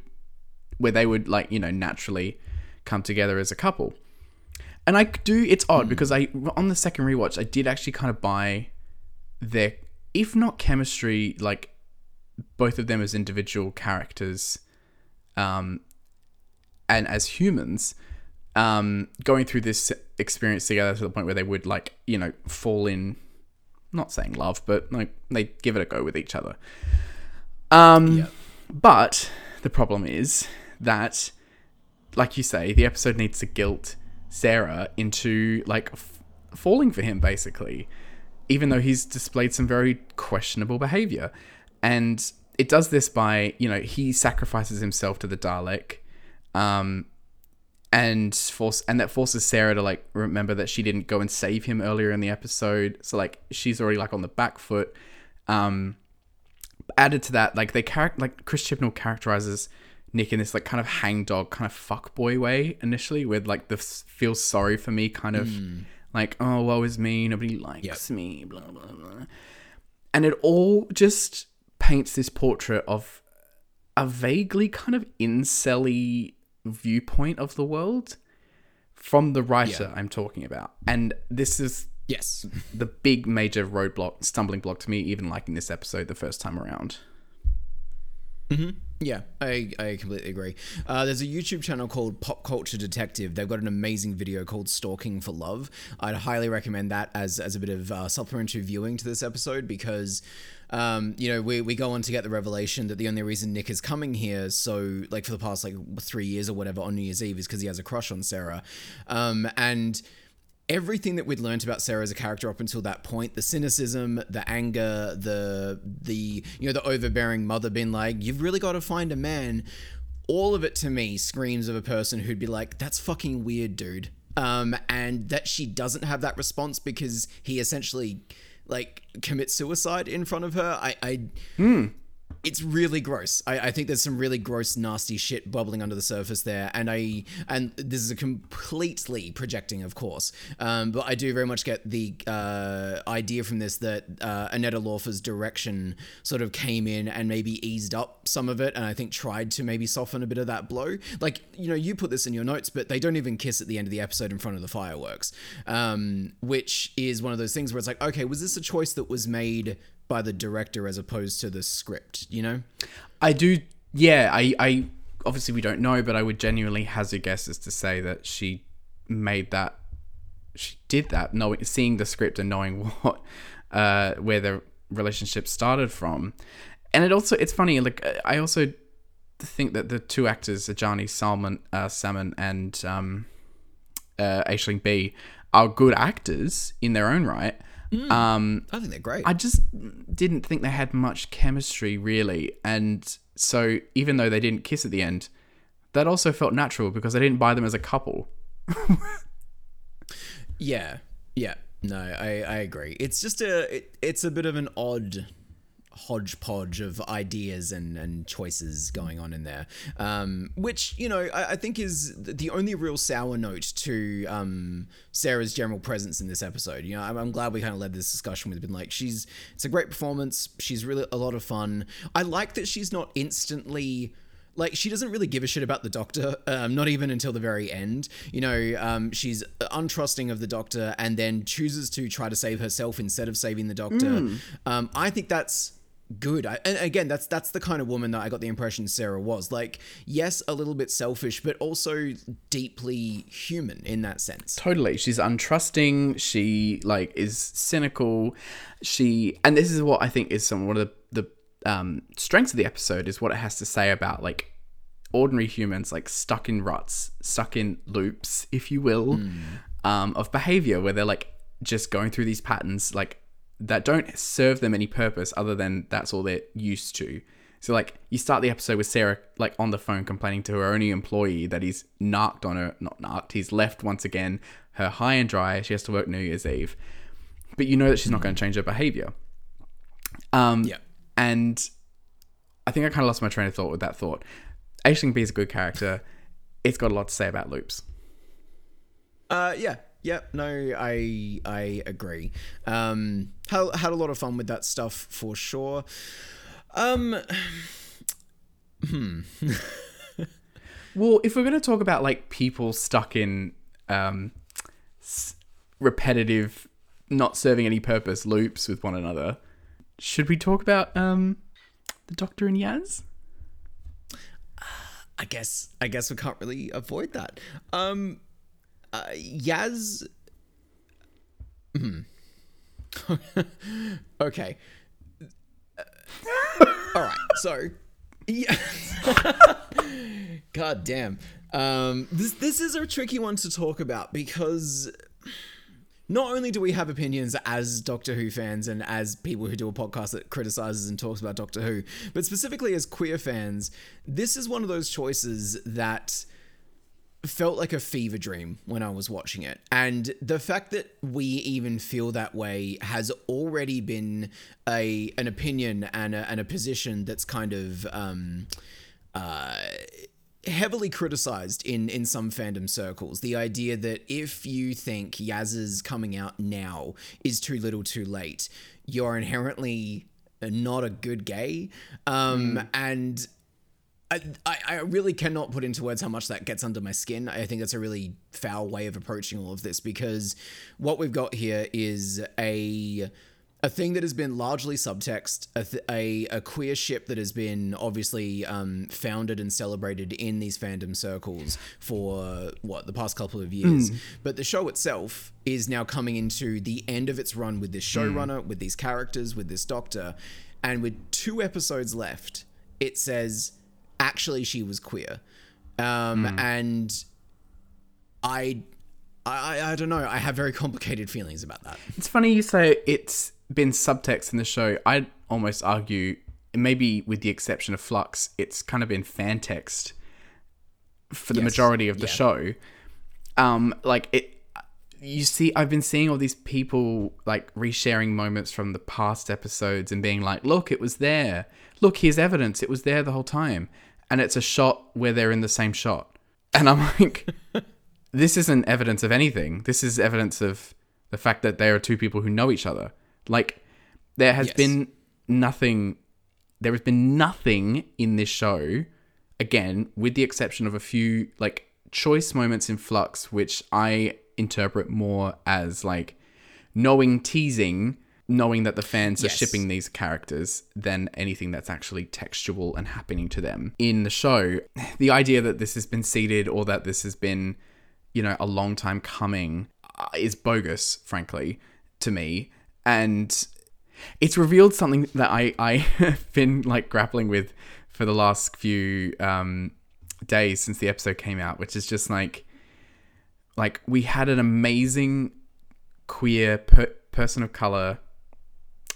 [0.78, 2.40] where they would like you know naturally
[2.86, 3.94] come together as a couple.
[4.86, 5.44] And I do.
[5.44, 8.68] It's odd because I on the second rewatch I did actually kind of buy
[9.40, 9.74] their,
[10.14, 11.70] if not chemistry, like
[12.58, 14.60] both of them as individual characters
[15.38, 15.80] um,
[16.90, 17.96] and as humans
[18.56, 22.32] um, going through this experience together to the point where they would like you know
[22.48, 23.16] fall in
[23.92, 26.56] not saying love but like they give it a go with each other
[27.72, 28.28] um, Yeah.
[28.72, 30.48] but the problem is
[30.80, 31.32] that
[32.16, 33.96] like you say the episode needs to guilt
[34.30, 36.20] sarah into like f-
[36.54, 37.88] falling for him basically
[38.50, 41.32] even though he's displayed some very questionable behavior.
[41.82, 46.00] And it does this by, you know, he sacrifices himself to the Dalek,
[46.54, 47.06] um,
[47.94, 51.66] and force and that forces Sarah to like remember that she didn't go and save
[51.66, 52.98] him earlier in the episode.
[53.04, 54.96] So like she's already like on the back foot.
[55.48, 55.98] Um,
[56.98, 59.70] added to that, like they character like Chris Chibnall characterizes
[60.12, 63.78] Nick in this like kind of hangdog, kind of fuckboy way initially, with like the
[63.78, 65.48] feel sorry for me kind of
[66.16, 69.26] like oh woe is me, nobody likes me, blah blah blah,
[70.16, 71.46] and it all just
[71.78, 73.22] paints this portrait of
[73.96, 76.33] a vaguely kind of incelly
[76.66, 78.18] viewpoint of the world
[78.94, 82.46] from the writer I'm talking about, and this is Yes.
[82.74, 86.60] the big major roadblock, stumbling block to me, even liking this episode the first time
[86.60, 86.98] around.
[88.50, 88.72] Mm-hmm.
[89.06, 90.56] Yeah, I, I completely agree.
[90.88, 93.36] Uh, there's a YouTube channel called Pop Culture Detective.
[93.36, 95.70] They've got an amazing video called Stalking for Love.
[96.00, 99.68] I'd highly recommend that as, as a bit of uh, supplementary viewing to this episode
[99.68, 100.22] because,
[100.70, 103.52] um, you know, we, we go on to get the revelation that the only reason
[103.52, 106.96] Nick is coming here, so like for the past like three years or whatever on
[106.96, 108.64] New Year's Eve, is because he has a crush on Sarah.
[109.08, 110.02] Um, and
[110.70, 114.22] everything that we'd learned about Sarah as a character up until that point, the cynicism,
[114.30, 118.82] the anger, the the you know, the overbearing mother being like, You've really got to
[118.82, 119.64] find a man.
[120.28, 123.76] All of it to me screams of a person who'd be like, That's fucking weird,
[123.76, 124.10] dude.
[124.36, 128.22] Um, and that she doesn't have that response because he essentially
[128.66, 130.80] like commits suicide in front of her.
[130.82, 131.22] I, I
[132.44, 133.42] it's really gross.
[133.48, 136.90] I, I think there's some really gross, nasty shit bubbling under the surface there, and
[136.90, 140.32] I and this is a completely projecting, of course.
[140.60, 144.80] Um, but I do very much get the uh, idea from this that uh, Annetta
[144.80, 148.94] Laufer's direction sort of came in and maybe eased up some of it, and I
[148.94, 150.98] think tried to maybe soften a bit of that blow.
[151.20, 153.68] Like you know, you put this in your notes, but they don't even kiss at
[153.68, 155.32] the end of the episode in front of the fireworks,
[155.68, 158.94] um, which is one of those things where it's like, okay, was this a choice
[158.94, 159.78] that was made?
[160.08, 162.62] By the director as opposed to the script, you know?
[163.22, 163.60] I do.
[163.94, 164.86] Yeah, I, I
[165.26, 168.64] obviously we don't know, but I would genuinely hazard guesses to say that she
[169.08, 169.80] made that.
[170.56, 173.22] She did that, knowing, seeing the script and knowing what,
[173.72, 174.62] uh, where the
[174.92, 176.34] relationship started from,
[176.94, 177.80] and it also it's funny.
[177.80, 178.74] Like I also
[179.40, 183.26] think that the two actors, Adjani Salman, uh, Salmon and um,
[184.20, 185.14] uh, Aisling Bea,
[185.54, 187.60] are good actors in their own right.
[187.94, 189.24] Um, I think they're great.
[189.26, 189.62] I just
[190.16, 192.54] didn't think they had much chemistry, really.
[192.64, 195.30] And so, even though they didn't kiss at the end,
[195.94, 198.30] that also felt natural because I didn't buy them as a couple.
[200.58, 200.98] yeah,
[201.36, 201.56] yeah.
[201.82, 202.96] No, I, I agree.
[203.00, 205.28] It's just a it, it's a bit of an odd
[205.96, 211.52] hodgepodge of ideas and, and choices going on in there, um, which you know I,
[211.52, 216.42] I, think is the only real sour note to um, Sarah's general presence in this
[216.42, 216.86] episode.
[216.86, 219.28] You know, I'm, I'm glad we kind of led this discussion with been like she's
[219.54, 220.50] it's a great performance.
[220.60, 221.86] She's really a lot of fun.
[222.16, 224.14] I like that she's not instantly
[224.56, 227.40] like she doesn't really give a shit about the doctor um, not even until the
[227.40, 232.30] very end you know um, she's untrusting of the doctor and then chooses to try
[232.30, 234.40] to save herself instead of saving the doctor mm.
[234.66, 235.73] um, i think that's
[236.20, 236.46] good.
[236.46, 239.20] I, and again that's that's the kind of woman that i got the impression sarah
[239.20, 239.52] was.
[239.52, 242.14] Like yes a little bit selfish but also
[242.50, 244.56] deeply human in that sense.
[244.56, 244.98] Totally.
[244.98, 246.20] She's untrusting.
[246.20, 248.36] She like is cynical.
[248.82, 251.30] She and this is what i think is some one of the the
[251.66, 254.52] um, strengths of the episode is what it has to say about like
[255.14, 259.32] ordinary humans like stuck in ruts stuck in loops if you will mm.
[259.86, 263.23] um, of behavior where they're like just going through these patterns like
[263.68, 267.22] that don't serve them any purpose other than that's all they're used to
[267.60, 270.74] so like you start the episode with sarah like on the phone complaining to her
[270.74, 274.40] only employee that he's narked on her not narked he's left once again
[274.74, 276.76] her high and dry she has to work new year's eve
[277.56, 279.14] but you know that she's not going to change her behavior
[280.34, 280.78] um yeah
[281.18, 281.70] and
[282.66, 284.24] I think I kind of lost my train of thought with that thought.
[284.86, 286.02] Aisling Bea is a good character.
[286.64, 287.82] It's got a lot to say about loops.
[289.30, 292.32] Uh, yeah, yeah, no, I I agree.
[292.68, 295.86] Um, had had a lot of fun with that stuff for sure.
[296.76, 297.16] Um,
[298.88, 299.22] hmm.
[300.96, 303.54] well, if we're gonna talk about like people stuck in
[303.88, 304.32] um,
[305.80, 306.68] repetitive,
[307.10, 309.38] not serving any purpose loops with one another,
[310.00, 311.38] should we talk about um,
[312.08, 313.04] the Doctor and Yaz?
[315.18, 317.40] I guess I guess we can't really avoid that.
[317.72, 318.20] Um,
[318.94, 320.08] uh, Yaz.
[321.76, 322.02] Hmm.
[324.22, 324.58] okay.
[325.80, 327.18] Uh, all right.
[327.36, 327.70] So,
[328.28, 328.56] yeah.
[330.54, 331.18] God damn.
[331.52, 334.92] Um, this this is a tricky one to talk about because
[336.10, 339.68] not only do we have opinions as Doctor Who fans and as people who do
[339.68, 343.72] a podcast that criticizes and talks about Doctor Who, but specifically as queer fans,
[344.08, 346.26] this is one of those choices that
[347.26, 349.62] felt like a fever dream when I was watching it.
[349.72, 354.30] And the fact that we even feel that way has already been
[354.68, 358.48] a an opinion and a, and a position that's kind of um,
[359.16, 359.56] uh,
[360.46, 366.18] heavily criticized in in some fandom circles the idea that if you think Yaz's coming
[366.18, 368.50] out now is too little too late
[368.86, 370.06] you're inherently
[370.42, 371.70] not a good gay
[372.06, 372.68] um mm.
[372.74, 373.28] and
[374.12, 377.28] I, I really cannot put into words how much that gets under my skin.
[377.28, 380.36] I think that's a really foul way of approaching all of this because
[380.78, 383.10] what we've got here is a
[383.64, 387.32] a thing that has been largely subtext, a, th- a, a queer ship that has
[387.32, 393.40] been obviously um, founded and celebrated in these fandom circles for what the past couple
[393.42, 393.90] of years.
[394.22, 397.86] But the show itself is now coming into the end of its run with this
[397.86, 400.16] showrunner, with these characters, with this doctor,
[400.62, 402.44] and with two episodes left,
[402.82, 403.54] it says
[404.04, 405.20] actually she was queer,
[405.80, 406.92] um, and
[408.22, 408.62] I.
[409.26, 410.06] I, I don't know.
[410.06, 411.80] I have very complicated feelings about that.
[411.98, 414.78] It's funny you say it's been subtext in the show.
[414.86, 416.18] I'd almost argue,
[416.54, 419.94] maybe with the exception of Flux, it's kind of been fan text
[421.14, 421.46] for the Yes.
[421.46, 422.12] majority of the Yeah.
[422.14, 422.54] show.
[423.38, 424.42] Um, like it,
[425.00, 429.90] you see, I've been seeing all these people like resharing moments from the past episodes
[429.90, 431.46] and being like, "Look, it was there.
[431.80, 432.62] Look, here's evidence.
[432.62, 433.70] It was there the whole time."
[434.10, 436.18] And it's a shot where they're in the same shot,
[436.54, 437.28] and I'm like,
[438.12, 439.60] "This isn't evidence of anything.
[439.64, 440.74] This is evidence of
[441.10, 442.92] the fact that they are two people who know each other."
[443.28, 443.64] Like,
[444.18, 444.56] there has Yes.
[444.56, 444.88] been
[445.28, 445.98] nothing.
[446.62, 448.86] There has been nothing in this show,
[449.40, 454.90] again, with the exception of a few like choice moments in Flux, which I interpret
[454.90, 456.16] more as like
[456.76, 462.76] knowing teasing, knowing that the fans are shipping these characters than anything that's actually textual
[462.76, 464.60] and happening to them in the show.
[464.98, 467.58] The idea that this has been seeded or that this has been,
[468.14, 471.60] you know, a long time coming uh, is bogus, frankly,
[472.00, 472.52] to me.
[472.86, 473.46] And
[474.22, 477.54] it's revealed something that I, I have been like grappling with
[477.90, 479.72] for the last few um,
[480.26, 482.46] days since the episode came out, which is just like,
[483.58, 485.32] like we had an amazing
[486.08, 488.00] queer per- person of color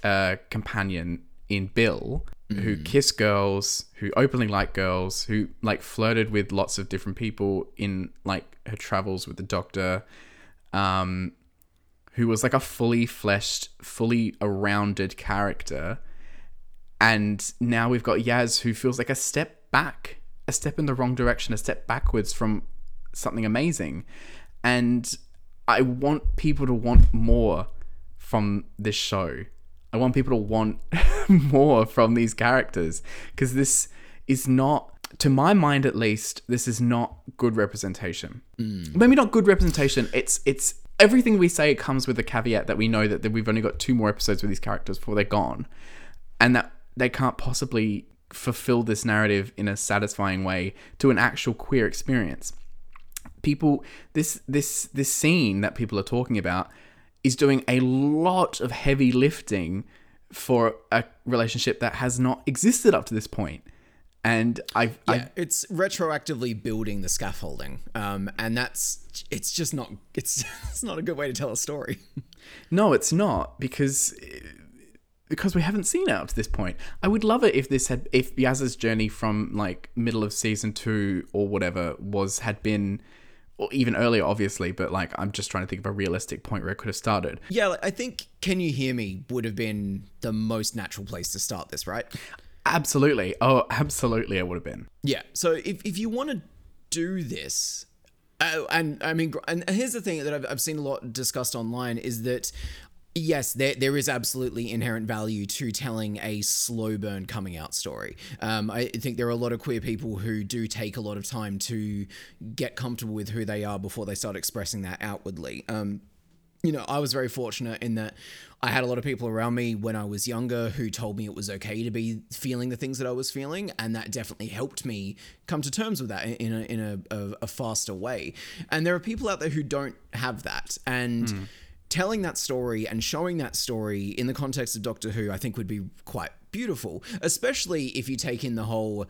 [0.03, 6.51] uh, companion in Bill who kissed girls, who openly liked girls, who like flirted with
[6.51, 10.05] lots of different people in like her travels with the doctor,
[10.71, 11.33] um,
[12.13, 15.99] who was like a fully fleshed, fully a rounded character.
[17.01, 20.93] And now we've got Yaz who feels like a step back, a step in the
[20.93, 22.63] wrong direction, a step backwards from
[23.13, 24.05] something amazing.
[24.63, 25.13] And
[25.67, 27.67] I want people to want more
[28.17, 29.43] from this show.
[29.93, 30.79] I want people to want
[31.27, 33.87] more from these characters because this
[34.27, 38.41] is not, to my mind at least, this is not good representation.
[38.59, 38.95] Mm.
[38.95, 40.09] Maybe not good representation.
[40.13, 43.47] It's it's everything we say comes with a caveat that we know that, that we've
[43.47, 45.67] only got two more episodes with these characters before they're gone,
[46.39, 51.53] and that they can't possibly fulfill this narrative in a satisfying way to an actual
[51.53, 52.51] queer experience
[53.41, 56.69] people this this this scene that people are talking about
[57.23, 59.83] is doing a lot of heavy lifting
[60.31, 63.63] for a relationship that has not existed up to this point.
[64.23, 69.91] And i've I, Yeah, it's retroactively building the scaffolding, um, and that's it's just not
[70.15, 71.99] it's it's not a good way to tell a story.
[72.71, 74.13] no it's not because
[75.29, 76.77] because we haven't seen it up to this point.
[77.01, 80.73] I would love it if this had if yaz's journey from like middle of season
[80.73, 83.01] two or whatever was had been
[83.57, 86.63] or even earlier obviously but like i'm just trying to think of a realistic point
[86.63, 89.55] where it could have started yeah, like, I think "Can You Hear Me" would have
[89.55, 92.05] been the most natural place to start this, right?
[92.65, 95.21] absolutely oh absolutely it would have been Yeah.
[95.33, 96.41] So if, if you want to
[96.89, 97.85] do this,
[98.39, 101.55] uh, and I mean, and here's the thing that I've, I've seen a lot discussed
[101.55, 102.51] online is that
[103.17, 108.17] yes, there, there is absolutely inherent value to telling a slow burn coming out story.
[108.41, 111.17] Um, I think there are a lot of queer people who do take a lot
[111.17, 112.05] of time to
[112.55, 115.65] get comfortable with who they are before they start expressing that outwardly.
[115.67, 116.01] Um,
[116.63, 118.15] you know, I was very fortunate in that
[118.61, 121.25] I had a lot of people around me when I was younger who told me
[121.25, 124.47] it was okay to be feeling the things that I was feeling, and that definitely
[124.47, 128.33] helped me come to terms with that in a in a, a, a faster way.
[128.69, 131.47] And there are people out there who don't have that, and
[131.89, 135.57] telling that story and showing that story in the context of Doctor Who, I think
[135.57, 139.05] would be quite beautiful, especially if you take in the whole.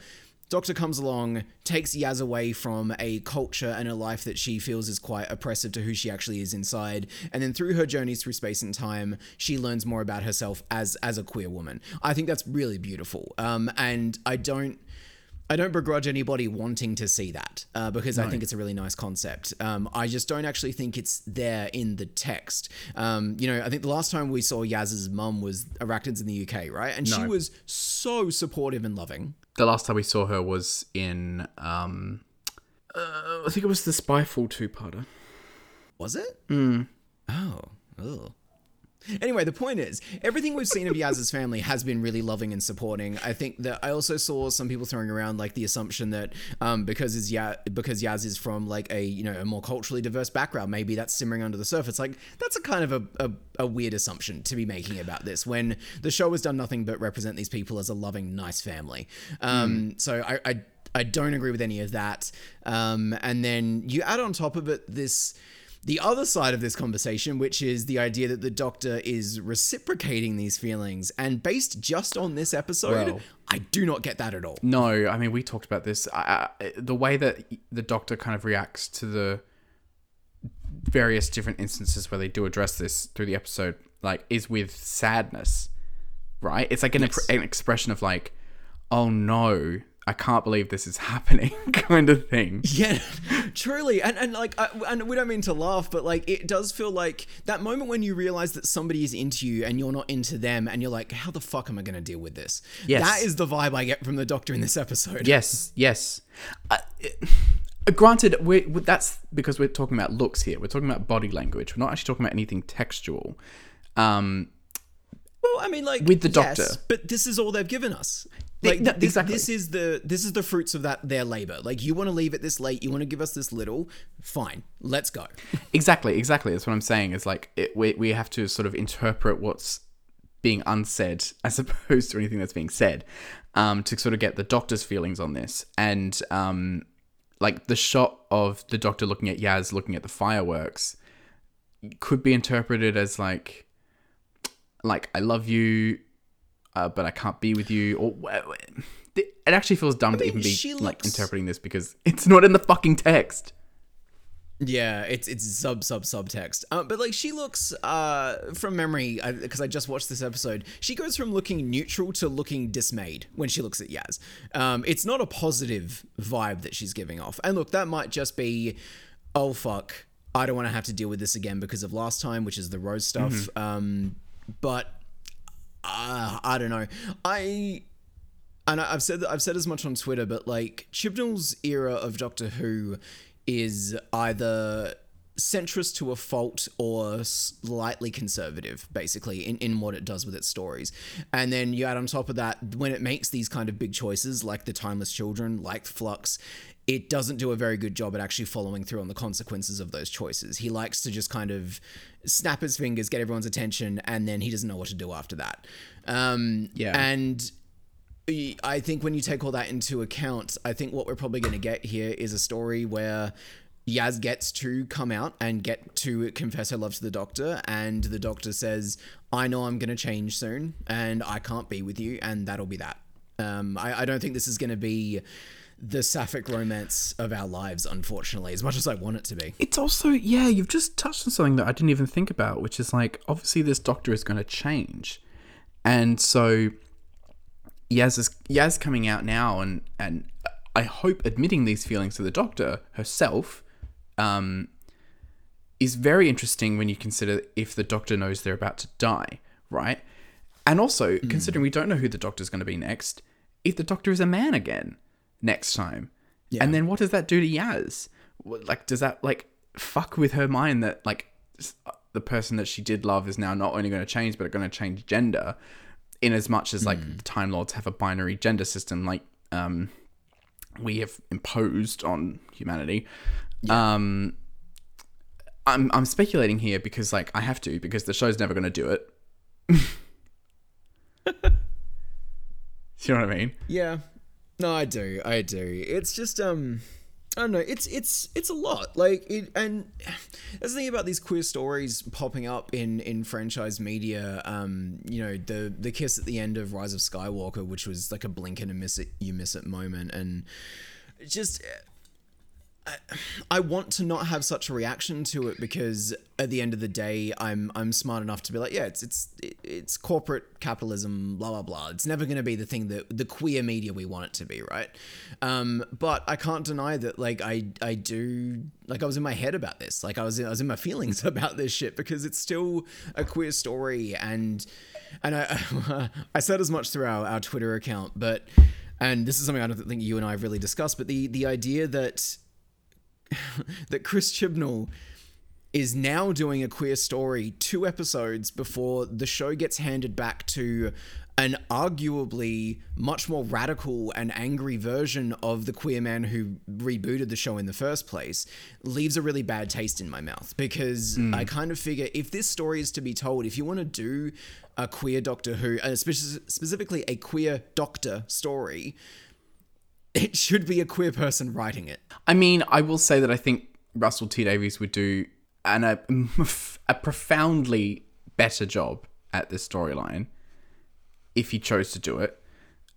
[0.50, 4.88] Doctor comes along, takes Yaz away from a culture and a life that she feels
[4.88, 8.32] is quite oppressive to who she actually is inside, and then through her journeys through
[8.32, 11.82] space and time, she learns more about herself as as a queer woman.
[12.02, 14.80] I think that's really beautiful, um, and I don't.
[15.50, 18.74] I don't begrudge anybody wanting to see that uh, because I think it's a really
[18.74, 19.54] nice concept.
[19.62, 22.70] Um, I just don't actually think it's there in the text.
[22.96, 26.28] Um, you know, I think the last time we saw Yaz's mum was Arachnids in
[26.28, 26.96] the UK, right?
[26.98, 29.36] And she was so supportive and loving.
[29.58, 32.22] the last time we saw her was in um
[32.94, 35.06] uh, I think it was the Spyfall two parter.
[35.98, 36.46] Was it?
[36.48, 36.88] Mm.
[37.30, 37.60] Oh.
[38.00, 38.32] Ugh.
[39.22, 42.62] Anyway, the point is, everything we've seen of Yaz's family has been really loving and
[42.62, 43.18] supporting.
[43.20, 46.86] I think that I also saw some people throwing around like the assumption that um,
[46.86, 50.30] because is ya- because Yaz is from like a you know a more culturally diverse
[50.30, 52.00] background, maybe that's simmering under the surface.
[52.00, 55.46] Like that's a kind of a, a, a weird assumption to be making about this
[55.46, 59.08] when the show has done nothing but represent these people as a loving, nice family.
[59.42, 60.40] Um, So I.
[60.46, 60.62] I
[60.96, 62.32] I don't agree with any of that.
[62.66, 65.36] Um, and then you add on top of it this
[65.88, 70.36] the other side of this conversation, which is the idea that the doctor is reciprocating
[70.36, 71.12] these feelings.
[71.18, 73.20] And based just on this episode, Well-
[73.50, 74.58] I do not get that at all.
[74.62, 76.08] No, I mean we talked about this.
[76.14, 79.40] I, I, the way that the Doctor kind of reacts to the
[80.84, 85.70] various different instances where they do address this through the episode, like, is with sadness,
[86.42, 86.68] right?
[86.70, 87.26] It's like an, Yes.
[87.30, 88.34] an expression of like,
[88.92, 92.62] "Oh no, I can't believe this is happening," kind of thing.
[92.64, 93.00] Yeah,
[93.54, 96.72] truly, and and like, I, and we don't mean to laugh, but like, it does
[96.72, 100.10] feel like that moment when you realize that somebody is into you and you're not
[100.10, 102.62] into them, and you're like, how the fuck am I going to deal with this?
[102.88, 103.04] Yes.
[103.04, 105.28] that is the vibe I get from the Doctor in this episode.
[105.28, 106.22] Yes, yes.
[106.72, 107.22] Uh, it-
[107.96, 110.60] granted, we that's because we're talking about looks here.
[110.60, 111.76] We're talking about body language.
[111.76, 113.38] We're not actually talking about anything textual.
[113.96, 114.50] Um,
[115.42, 116.82] Well, I mean, like With the yes, Doctor.
[116.88, 118.28] but this is all they've given us.
[118.64, 119.34] Like no, this, exactly.
[119.34, 121.60] this is the this is the fruits of that their labor.
[121.62, 123.90] Like you want to leave it this late, you want to give us this little.
[124.22, 125.28] Fine, let's go.
[125.74, 126.54] Exactly, exactly.
[126.54, 127.12] That's what I'm saying.
[127.12, 129.82] Is like it, we we have to sort of interpret what's
[130.42, 133.06] being unsaid as opposed to anything that's being said,
[133.54, 135.66] um, to sort of get the doctor's feelings on this.
[135.78, 136.84] And um,
[137.40, 140.98] like the shot of the doctor looking at Yaz looking at the fireworks
[142.00, 143.68] could be interpreted as like,
[144.84, 146.00] like I love you,
[146.78, 148.14] uh, but I can't be with you, or
[149.16, 152.44] it actually feels dumb to mean, even be she like interpreting this because it's not
[152.44, 153.54] in the fucking text.
[154.60, 156.66] Yeah, it's it's sub sub subtext.
[156.72, 160.66] Uh, but like she looks uh from memory because I, just watched this episode.
[160.80, 164.20] She goes from looking neutral to looking dismayed when she looks at Yaz.
[164.54, 167.40] Um, it's not a positive vibe that she's giving off.
[167.44, 168.78] And look, that might just be,
[169.34, 170.06] oh fuck,
[170.36, 172.60] I don't want to have to deal with this again because of last time, which
[172.60, 173.50] is the rose stuff.
[173.56, 174.16] Um,
[174.62, 174.97] but
[175.88, 176.88] uh, I don't know.
[177.26, 177.84] I
[178.68, 182.50] and I've said I've said as much on Twitter, but like Chibnall's era of Doctor
[182.50, 182.98] Who
[183.48, 184.96] is either
[185.40, 190.48] centrist to a fault or slightly conservative, basically, in, in what it does with its
[190.48, 190.92] stories.
[191.32, 193.94] And then you add on top of that, when it makes these kind of big
[193.94, 196.40] choices, like the Timeless Children, like Flux,
[196.88, 199.92] it doesn't do a very good job at actually following through on the consequences of
[199.92, 200.58] those choices.
[200.58, 201.82] He likes to just kind of
[202.26, 205.36] snap his fingers, get everyone's attention, and then he doesn't know what to do after
[205.36, 205.68] that.
[206.08, 206.98] Um, Yeah.
[206.98, 207.52] And
[208.64, 211.54] I think when you take all that into account, I think what we're probably going
[211.54, 213.34] to get here is a story where
[213.88, 218.04] Yaz gets to come out and get to confess her love to the doctor, and
[218.04, 218.98] the doctor says,
[219.32, 222.66] I know I'm going to change soon, and I can't be with you, and that'll
[222.66, 222.98] be that.
[223.40, 225.22] Um, I, I don't think this is going to be
[225.80, 229.54] the sapphic romance of our lives, unfortunately, as much as I want it to be.
[229.60, 232.80] It's also, yeah, you've just touched on something that I didn't even think about, which
[232.80, 235.22] is like, obviously, this doctor is going to change.
[235.86, 236.72] And so,
[237.92, 240.26] Yaz is Yaz coming out now, and, and
[240.76, 243.64] I hope admitting these feelings to the doctor herself
[244.18, 244.70] um,
[245.80, 250.00] is very interesting when you consider if the doctor knows they're about to die, right?
[250.66, 253.22] And also, considering we don't know who the doctor's going to be next,
[253.64, 254.98] if the doctor is a man again
[255.42, 256.12] next time,
[256.60, 258.10] and then what does that do to Yaz?
[258.44, 261.28] Like, does that like fuck with her mind that like
[262.14, 264.68] the person that she did love is now not only going to change but going
[264.68, 265.56] to change gender,
[266.22, 269.22] in as much as like the Time Lords have a binary gender system, like
[269.52, 269.90] um,
[270.80, 273.06] we have imposed on humanity.
[273.70, 274.34] Um,
[275.66, 278.70] I'm I'm speculating here because like I have to because the show's never going to
[278.70, 279.10] do it.
[283.04, 283.52] you know what I mean?
[283.68, 283.98] Yeah.
[284.60, 285.22] No, I do.
[285.24, 285.84] I do.
[285.88, 286.82] It's just um
[287.36, 287.60] I don't know.
[287.60, 288.98] It's it's it's a lot.
[288.98, 289.92] Like it and
[290.60, 294.42] that's the thing about these queer stories popping up in in franchise media.
[294.44, 298.12] Um, you know, the the kiss at the end of Rise of Skywalker, which was
[298.12, 300.46] like a blink and a miss it you miss it moment and
[301.28, 301.62] just
[303.50, 306.80] I want to not have such a reaction to it because at the end of
[306.80, 309.30] the day, I'm I'm smart enough to be like, yeah, it's it's
[309.64, 311.90] it's corporate capitalism, blah blah blah.
[311.90, 314.46] It's never going to be the thing that the queer media we want it to
[314.46, 314.90] be, right?
[315.42, 319.34] Um, but I can't deny that, like, I I do like I was in my
[319.34, 322.26] head about this, like I was I was in my feelings about this shit because
[322.26, 322.86] it's still
[323.16, 324.66] a queer story, and
[325.24, 328.48] and I I said as much through our, our Twitter account, but
[329.00, 331.28] and this is something I don't think you and I have really discussed, but the
[331.28, 332.38] the idea that
[333.90, 334.88] that Chris Chibnall
[335.74, 340.92] is now doing a queer story two episodes before the show gets handed back to
[341.40, 347.36] an arguably much more radical and angry version of the queer man who rebooted the
[347.36, 348.48] show in the first place
[348.84, 350.56] leaves a really bad taste in my mouth.
[350.58, 353.78] Because I kind of figure if this story is to be told, if you want
[353.78, 354.32] to do
[354.78, 358.96] a queer Doctor Who, uh, speci- specifically a queer Doctor story,
[360.18, 362.00] it should be a queer person writing it.
[362.26, 365.26] I mean, I will say that I think Russell T Davies would do
[365.64, 366.00] an, a,
[366.88, 368.04] a profoundly
[368.36, 370.28] better job at this storyline
[371.36, 372.42] if he chose to do it.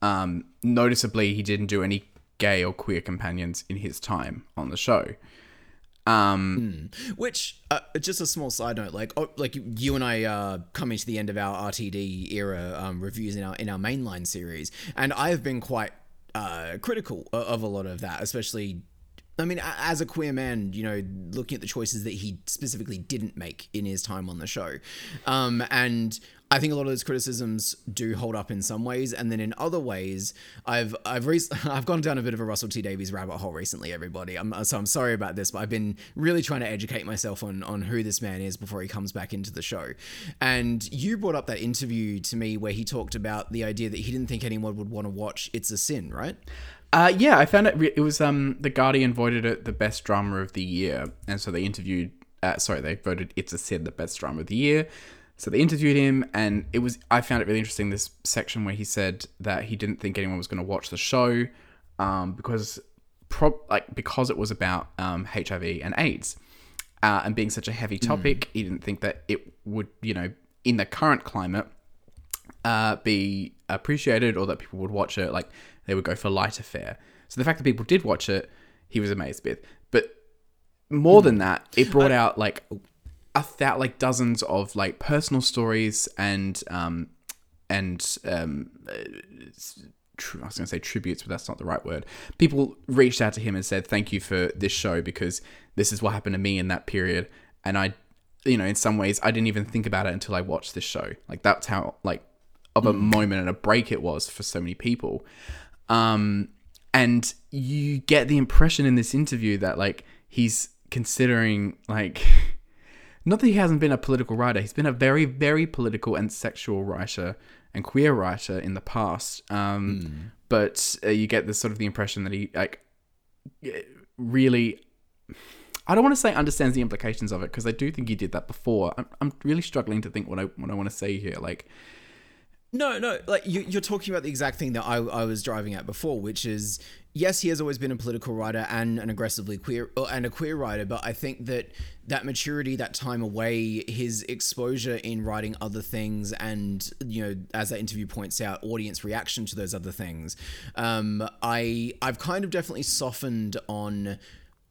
[0.02, 2.04] Um, noticeably, he didn't do any
[2.38, 5.14] gay or queer companions in his time on the show.
[6.06, 10.58] Um, Which, uh, just a small side note, like oh, like you and I uh,
[10.72, 14.26] coming to the end of our RTD era um, reviews in our in our mainline
[14.26, 15.92] series, and I have been quite
[16.34, 18.82] uh, critical of a lot of that, especially.
[19.38, 21.02] I mean, as a queer man, you know,
[21.32, 24.74] looking at the choices that he specifically didn't make in his time on the show,
[25.26, 26.20] um, and
[26.52, 29.38] I think a lot of those criticisms do hold up in some ways, and then
[29.38, 30.34] in other ways,
[30.66, 33.52] I've I've re- I've gone down a bit of a Russell T Davies rabbit hole
[33.52, 33.92] recently.
[33.92, 37.44] Everybody, I'm, so I'm sorry about this, but I've been really trying to educate myself
[37.44, 39.90] on on who this man is before he comes back into the show.
[40.40, 44.00] And you brought up that interview to me where he talked about the idea that
[44.00, 46.36] he didn't think anyone would want to watch It's a Sin, right?
[46.92, 47.76] Uh, yeah, I found it.
[47.76, 51.40] Re- it was um, the Guardian voted it the best drama of the year, and
[51.40, 52.10] so they interviewed.
[52.42, 54.88] Uh, sorry, they voted It's a Sin the best drama of the year.
[55.40, 56.98] So they interviewed him, and it was.
[57.10, 60.36] I found it really interesting this section where he said that he didn't think anyone
[60.36, 61.46] was going to watch the show,
[61.98, 62.78] um, because
[63.30, 66.36] pro- like because it was about um, HIV and AIDS,
[67.02, 70.30] uh, and being such a heavy topic, he didn't think that it would, you know,
[70.64, 71.66] in the current climate,
[72.66, 75.32] uh, be appreciated or that people would watch it.
[75.32, 75.48] Like
[75.86, 76.98] they would go for lighter fare.
[77.28, 78.50] So the fact that people did watch it,
[78.90, 79.60] he was amazed with.
[79.90, 80.14] But
[80.90, 82.62] more than that, it brought out like
[83.40, 87.08] a thou like dozens of like personal stories and um
[87.68, 88.94] and um uh,
[90.20, 92.06] tr- I was going to say tributes, but that's not the right word.
[92.38, 95.40] People reached out to him and said, "Thank you for this show because
[95.74, 97.28] this is what happened to me in that period."
[97.64, 97.94] And I,
[98.44, 100.84] you know, in some ways, I didn't even think about it until I watched this
[100.84, 101.12] show.
[101.28, 102.22] Like that's how like
[102.76, 105.24] of a moment and a break it was for so many people.
[105.88, 106.50] Um,
[106.94, 112.24] and you get the impression in this interview that like he's considering like
[113.24, 116.32] not that he hasn't been a political writer he's been a very very political and
[116.32, 117.36] sexual writer
[117.74, 121.86] and queer writer in the past um, but uh, you get this sort of the
[121.86, 122.80] impression that he like
[124.16, 124.80] really
[125.90, 128.14] I don't want to say understands the implications of it because I do think he
[128.14, 128.94] did that before.
[128.96, 131.34] I'm, I'm really struggling to think what I what I want to say here.
[131.40, 131.66] Like,
[132.72, 135.74] No, no, like you, you're talking about the exact thing that I, I was driving
[135.74, 136.78] at before, which is
[137.12, 140.30] yes, he has always been a political writer and an aggressively queer or- and a
[140.30, 141.72] queer writer, but I think that
[142.06, 147.70] that maturity, that time away, his exposure in writing other things, and you know, as
[147.70, 150.36] that interview points out, audience reaction to those other things,
[150.76, 154.18] um, I I've kind of definitely softened on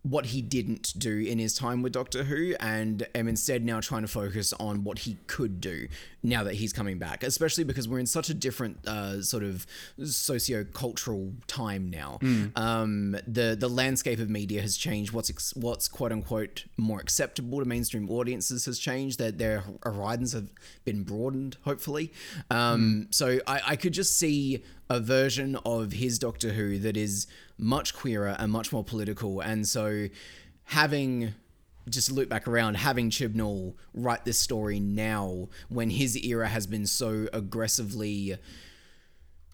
[0.04, 4.04] what he didn't do in his time with Doctor Who, and am instead now trying
[4.04, 5.88] to focus on what he could do
[6.24, 7.22] now that he's coming back.
[7.22, 9.68] Especially because we're in such a different uh, sort of
[10.30, 12.20] socio-cultural time now.
[12.56, 15.12] Um, the the landscape of media has changed.
[15.12, 19.20] What's ex- what's quote unquote more acceptable to mainstream audiences has changed.
[19.20, 20.50] That their horizons have
[20.86, 22.14] been broadened, hopefully.
[22.50, 27.28] Um, So I, I could just see a version of his Doctor Who that is
[27.58, 29.40] much queerer and much more political.
[29.40, 30.08] And so
[30.66, 31.34] having
[31.90, 36.86] just loop back around, having Chibnall write this story now when his era has been
[36.86, 38.36] so aggressively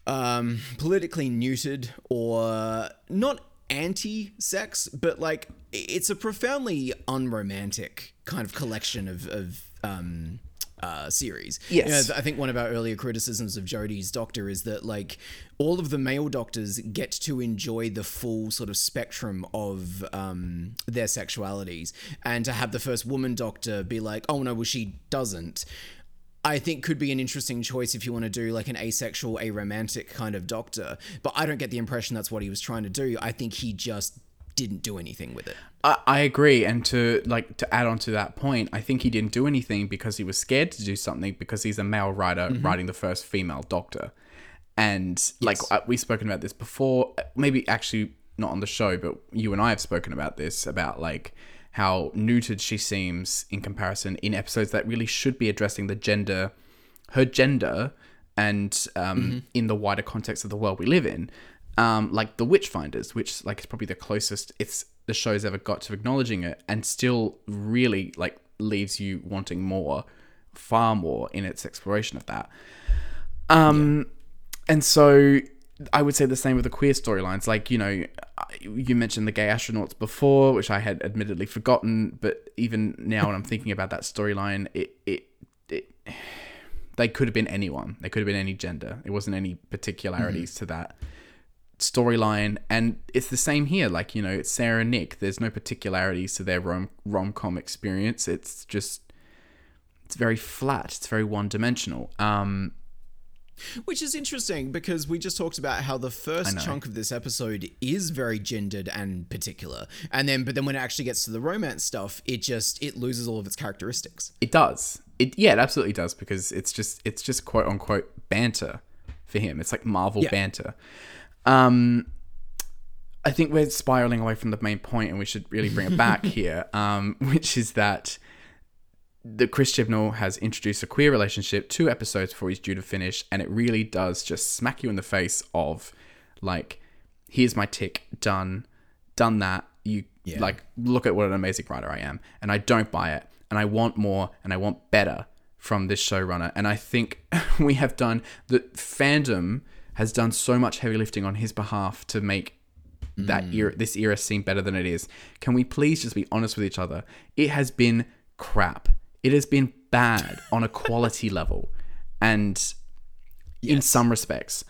[0.08, 9.08] um, politically neutered or not anti-sex, but like it's a profoundly unromantic kind of collection
[9.08, 10.40] of, of um,
[10.86, 11.60] uh, series.
[11.70, 12.08] Yes.
[12.08, 15.18] You know, I think one of our earlier criticisms of Jodie's Doctor is that like
[15.58, 20.76] all of the male doctors get to enjoy the full sort of spectrum of um,
[20.86, 21.92] their sexualities,
[22.24, 25.66] and to have the first woman Doctor be like, oh no, well she doesn't.
[26.44, 29.40] I think could be an interesting choice if you want to do like an asexual,
[29.42, 31.00] aromantic kind of Doctor.
[31.24, 33.18] But I don't get the impression that's what he was trying to do.
[33.20, 34.20] I think he just
[34.56, 35.56] didn't do anything with it.
[35.84, 39.10] I, I agree, and to like to add on to that point, I think he
[39.10, 42.50] didn't do anything because he was scared to do something because he's a male writer
[42.62, 44.12] writing the first female Doctor,
[44.78, 49.18] and like uh, we've spoken about this before, maybe actually not on the show, but
[49.32, 51.34] you and I have spoken about this about like
[51.72, 56.52] how neutered she seems in comparison in episodes that really should be addressing the gender,
[57.12, 57.92] her gender,
[58.38, 61.30] and um, in the wider context of the world we live in.
[61.78, 65.82] Um, like The Witchfinders, which like is probably the closest it's the show's ever got
[65.82, 70.06] to acknowledging it, and still really like leaves you wanting more,
[70.54, 72.50] far more in its exploration of that.
[73.50, 74.08] Um,
[74.68, 75.40] and so
[75.92, 77.48] I would say the same with the queer storylines.
[77.48, 78.06] Like you know,
[78.62, 83.36] you mentioned the gay astronauts before, which I had admittedly forgotten, but even now when
[83.36, 85.28] I'm thinking about that storyline, it it
[85.70, 85.94] it
[86.96, 87.98] they could have been anyone.
[88.00, 89.00] They could have been any gender.
[89.04, 90.96] It wasn't any particularities to that
[91.80, 95.20] storyline and it's the same here like you know it's sarah and nick.
[95.20, 98.28] There's no particularities to their rom- rom-com experience.
[98.28, 99.02] It's just
[100.06, 100.94] it's very flat.
[100.96, 102.12] It's very one-dimensional.
[102.20, 102.74] Um
[103.86, 107.70] Which is interesting because we just talked about how the first chunk of this episode
[107.82, 109.88] is very gendered and particular.
[110.12, 112.96] And then but then when it actually gets to the romance stuff, it just it
[112.98, 114.32] loses all of its characteristics.
[114.42, 115.02] it does.
[115.20, 118.82] It yeah it absolutely does because it's just it's just quote unquote banter
[119.26, 119.60] for him.
[119.60, 120.30] It's like marvel Yeah.
[120.30, 120.76] banter
[121.46, 122.06] um
[123.24, 125.98] i think we're spiraling away from the main point and we should really bring it
[125.98, 128.18] back here um which is that
[129.28, 133.26] the Chris Chibnall has introduced a queer relationship two episodes before he's due to finish,
[133.32, 135.92] and it really does just smack you in the face of
[136.44, 136.80] like,
[137.28, 138.68] here's my tick, done,
[139.16, 139.66] done that.
[139.84, 140.40] You Yeah.
[140.40, 143.58] like look at what an amazing writer I am, and I don't buy it, and
[143.58, 145.26] I want more, and I want better
[145.58, 146.52] from this showrunner.
[146.56, 147.26] And I think
[147.60, 149.62] we have done the fandom
[149.96, 152.60] has done so much heavy lifting on his behalf to make
[153.18, 153.54] that mm.
[153.54, 155.08] era this era seem better than it is.
[155.40, 157.04] Can we please just be honest with each other?
[157.36, 158.06] It has been
[158.38, 158.90] crap.
[159.24, 161.70] It has been bad on a quality level
[162.22, 162.74] and
[163.62, 164.64] in some respects.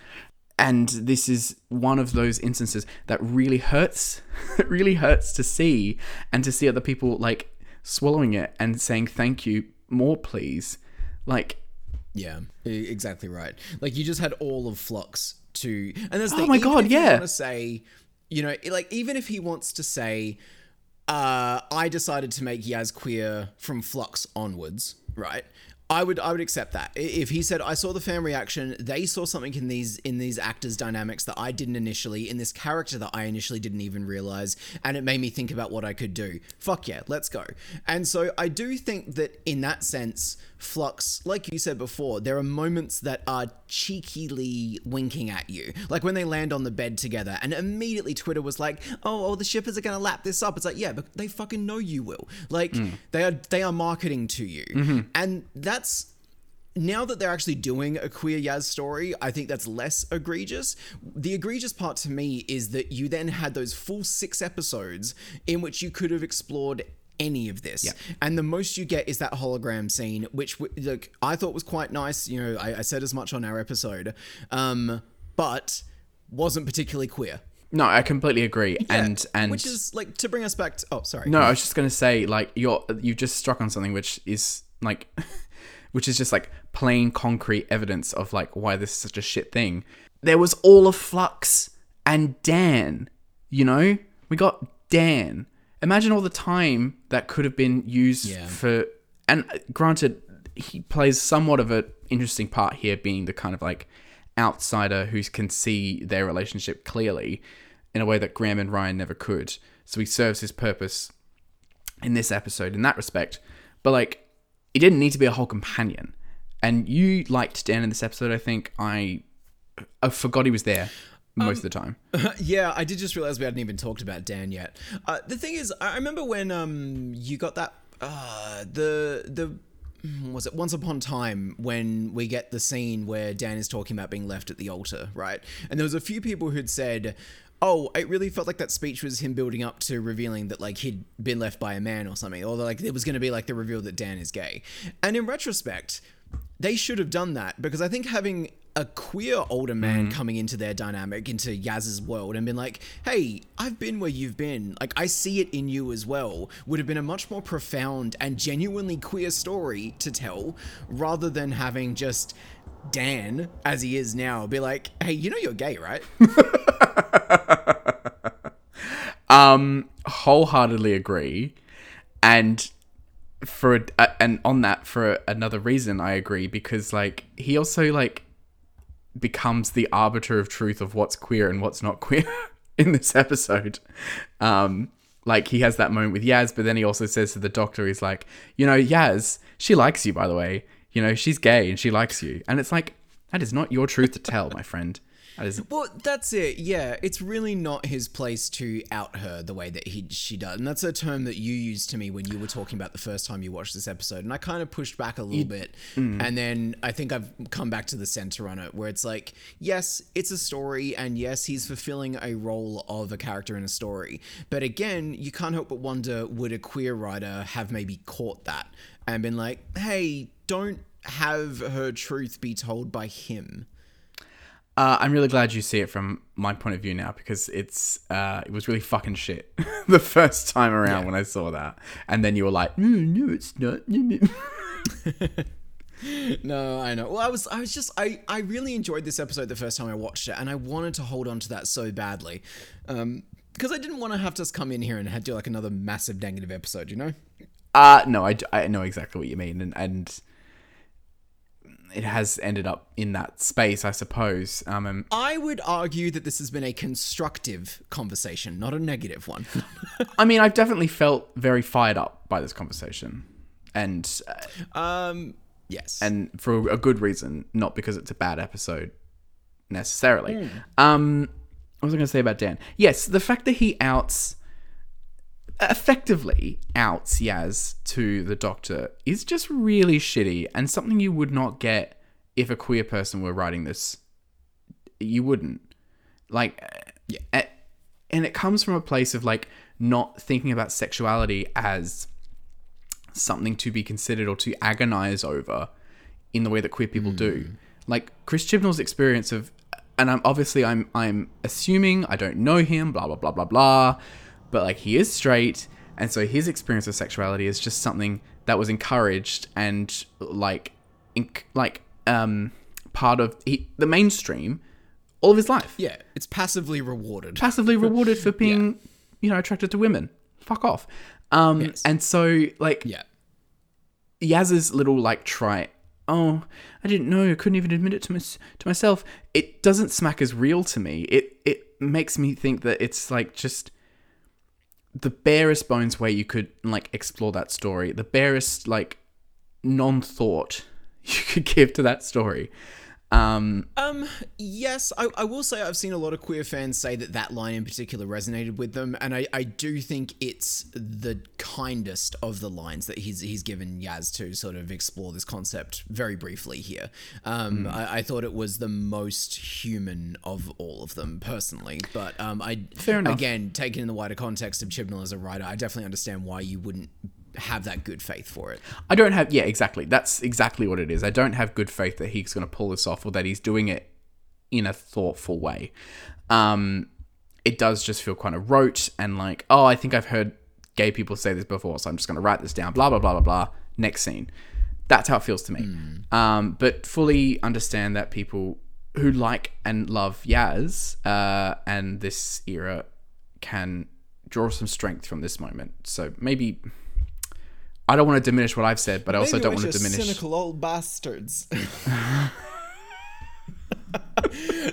[0.57, 4.21] And this is one of those instances that really hurts.
[4.57, 5.97] It really hurts to see
[6.31, 7.53] and to see other people like
[7.83, 10.77] swallowing it and saying thank you, more please.
[11.25, 11.57] Like
[12.15, 13.53] Yeah, exactly right.
[13.81, 16.87] Like you just had all of Flux to, and that's the Oh thing, my God,
[16.87, 17.11] yeah.
[17.11, 17.83] Want to say,
[18.29, 20.37] you know, like even if he wants to say,
[21.07, 25.43] uh, I decided to make Yaz queer from Flux onwards, right?
[25.89, 26.91] I would I would accept that.
[26.95, 30.39] If he said I saw the fan reaction, they saw something in these in these
[30.39, 34.55] actors dynamics that I didn't initially in this character that I initially didn't even realize
[34.83, 36.39] and it made me think about what I could do.
[36.57, 37.43] Fuck yeah, let's go.
[37.87, 42.37] And so I do think that in that sense Flux, like you said before, there
[42.37, 45.73] are moments that are cheekily winking at you.
[45.89, 49.35] Like when they land on the bed together and immediately Twitter was like, "Oh, oh
[49.35, 51.77] the shippers are going to lap this up." It's like, "Yeah, but they fucking know
[51.77, 52.89] you will." Like hmm.
[53.11, 54.65] they are they are marketing to you.
[54.65, 54.99] Mm-hmm.
[55.13, 56.13] And that's
[56.75, 60.75] now that they're actually doing a queer Yaz story, I think that's less egregious.
[61.15, 65.15] The egregious part to me is that you then had those full six episodes
[65.47, 66.83] in which you could have explored
[67.17, 67.93] any of this.
[68.21, 71.91] And the most you get is that hologram scene, which look, I thought was quite
[71.91, 72.27] nice.
[72.27, 74.13] You know, I, I said as much on our episode,
[74.51, 75.01] um,
[75.37, 75.81] but
[76.29, 77.39] wasn't particularly queer.
[77.71, 78.77] no, I completely agree.
[78.89, 80.85] and and which is like to bring us back to.
[80.91, 81.29] Oh, sorry.
[81.29, 84.63] No, I was just gonna say, like, you're you just struck on something which is
[84.81, 85.07] like,
[85.95, 89.49] which is just like plain concrete evidence of like why this is such a shit
[89.53, 89.81] thing.
[90.21, 91.69] There was all of Flux
[92.05, 93.09] and Dan.
[93.49, 95.45] You know, we got Dan.
[95.81, 98.45] Imagine all the time that could have been used Yeah.
[98.45, 98.83] for.
[99.29, 100.21] And uh, granted,
[100.57, 103.87] he plays somewhat of an interesting part here, being the kind of like
[104.37, 107.41] outsider who can see their relationship clearly
[107.93, 109.57] in a way that Graham and Ryan never could.
[109.85, 111.13] So he serves his purpose
[112.03, 113.39] in this episode in that respect.
[113.81, 114.24] But like,
[114.75, 116.13] he didn't need to be a whole companion.
[116.61, 118.29] And you liked Dan in this episode.
[118.33, 119.23] I think I,
[120.03, 120.89] I forgot he was there
[121.37, 121.95] most of the time.
[122.39, 124.75] yeah, I did just realize we hadn't even talked about Dan yet.
[125.07, 129.57] Uh, the thing is, I remember when um you got that uh the the
[130.05, 133.97] mm, was it once upon time when we get the scene where Dan is talking
[133.97, 135.41] about being left at the altar, right?
[135.69, 137.15] And there was a few people who'd said.
[137.61, 140.79] Oh, it really felt like that speech was him building up to revealing that like
[140.79, 143.31] he'd been left by a man or something, or like it was going to be
[143.31, 144.61] like the reveal that Dan is gay.
[145.01, 146.01] And in retrospect,
[146.59, 150.11] they should have done that because I think having a queer older man mm-hmm.
[150.11, 154.35] coming into their dynamic, into Yaz's world, and been like, hey, I've been where you've
[154.35, 157.41] been, like, I see it in you as well, would have been a much more
[157.41, 160.57] profound and genuinely queer story to tell
[160.89, 162.35] rather than having just
[162.91, 166.03] Dan, as he is now, be like, hey, you know you're gay, right?
[169.29, 171.55] Um, wholeheartedly agree,
[172.21, 172.69] and
[173.43, 177.91] for a, uh, and on that for another reason, I agree because like he also
[177.91, 178.23] like
[179.19, 182.23] becomes the arbiter of truth of what's queer and what's not queer
[182.77, 183.79] in this episode.
[184.39, 184.89] Um,
[185.25, 187.87] like he has that moment with Yaz, but then he also says to the doctor,
[187.87, 188.27] he's like,
[188.57, 190.65] you know, Yaz, she likes you by the way.
[190.95, 192.95] You know, she's gay and she likes you, and it's like
[193.31, 194.99] That is not your truth to tell, my friend.
[195.37, 196.57] That is Well, that's it.
[196.57, 200.57] Yeah, it's really not his place to out her the way that he she does,
[200.57, 202.97] and that's a term that you used to me when you were talking about the
[202.97, 205.75] first time you watched this episode, and I kind of pushed back a little bit,
[205.97, 206.21] mm.
[206.23, 209.33] and then I think I've come back to the center on it, where it's like,
[209.59, 213.67] yes, it's a story, and yes, he's fulfilling a role of a character in a
[213.67, 218.45] story, but again, you can't help but wonder, would a queer writer have maybe caught
[218.45, 218.67] that
[219.07, 223.67] and been like, hey, don't have her truth be told by him.
[224.77, 227.99] Uh, I'm really glad you see it from my point of view now because it's
[228.09, 229.53] uh, it was really fucking shit
[229.87, 231.79] the first time around when I saw that,
[232.09, 235.45] and then you were like, "Mm, no, it's not.
[236.43, 237.07] No, I know.
[237.09, 239.87] Well, I was, I was just, I, I really enjoyed this episode the first time
[239.87, 242.43] I watched it, and I wanted to hold on to that so badly,
[242.87, 243.23] um,
[243.53, 245.69] because I didn't want to have to come in here and have do like another
[245.69, 247.13] massive negative episode, you know?
[247.73, 250.19] uh, no, I, I know exactly what you mean, and and
[251.95, 254.63] it has ended up in that space, I suppose.
[254.67, 259.45] Um, I would argue that this has been a constructive conversation, not a negative one.
[260.17, 263.23] I mean, I've definitely felt very fired up by this conversation,
[263.73, 265.35] and uh, um,
[265.69, 265.99] yes.
[266.01, 268.91] and for a good reason, not because it's a bad episode
[269.69, 270.49] necessarily.
[270.77, 271.29] Um,
[271.79, 272.57] what was I going to say about Dan?
[272.77, 274.35] Yes, the fact that he outs,
[275.61, 281.59] effectively outs Yaz to the doctor is just really shitty and something you would not
[281.59, 282.01] get
[282.35, 283.97] if a queer person were writing this.
[284.99, 285.61] You wouldn't.
[286.29, 286.61] Like,
[287.07, 287.45] yeah.
[288.09, 289.47] And it comes from a place of like
[289.79, 292.07] not thinking about sexuality as
[293.13, 295.69] something to be considered or to agonize over
[296.33, 297.45] in the way that queer people do.
[297.47, 297.53] Hmm.
[297.87, 299.51] Like Chris Chibnall's experience of,
[299.97, 303.97] and I'm obviously I'm I'm assuming I don't know him, blah blah blah blah blah,
[304.51, 305.67] but like he is straight,
[305.97, 310.71] and so his experience of sexuality is just something that was encouraged and like,
[311.15, 312.51] inc- like um
[312.93, 314.61] part of he, the mainstream
[315.21, 317.35] all of his life yeah, it's passively rewarded.
[317.35, 318.79] passively rewarded for being,
[319.21, 320.09] you know, attracted to women.
[320.39, 320.85] Fuck off.
[321.31, 321.81] Um, Yes.
[321.83, 323.01] and so like yeah.
[324.21, 325.67] Yaz's little like try.
[326.07, 326.43] Oh,
[326.83, 327.31] I didn't know.
[327.31, 329.03] I couldn't even admit it to my, to myself.
[329.33, 331.01] It doesn't smack as real to me.
[331.03, 333.71] It it makes me think that it's like just
[334.99, 337.91] the barest bones way you could like explore that story.
[337.91, 338.97] The barest like
[339.63, 340.65] non thought
[341.03, 342.49] you could give to that story.
[343.11, 346.95] Um, Um, yes, I, I will say I've seen a lot of queer fans say
[346.95, 351.21] that that line in particular resonated with them, and I, I do think it's the
[351.37, 355.83] kindest of the lines that he's he's given Yaz to sort of explore this concept
[355.89, 356.89] very briefly here.
[357.23, 362.19] Um, I, I thought it was the most human of all of them personally, but
[362.19, 363.13] um, I Fair enough.
[363.15, 366.41] again taken in the wider context of Chibnall as a writer, I definitely understand why
[366.41, 366.89] you wouldn't
[367.39, 368.59] have that good faith for it.
[368.89, 369.85] I don't have yeah, exactly.
[369.85, 371.03] That's exactly what it is.
[371.03, 373.39] I don't have good faith that he's going to pull this off or that he's
[373.39, 373.89] doing it
[374.51, 375.71] in a thoughtful way.
[376.29, 376.89] Um,
[377.43, 380.33] it does just feel kind of rote and like, oh, I think I've heard
[380.75, 382.73] gay people say this before, so I'm just going to write this down.
[382.73, 383.47] Blah blah blah blah blah.
[383.77, 384.29] Next scene.
[384.87, 385.67] That's how it feels to me.
[386.11, 388.59] Um, but fully understand that people
[388.95, 392.85] who like and love Yaz uh, and this era
[393.41, 393.87] can
[394.29, 395.73] draw some strength from this moment.
[395.85, 396.61] So maybe
[397.87, 400.03] I don't want to diminish what I've said, but I also don't want to diminish.
[400.03, 401.47] cynical old bastards.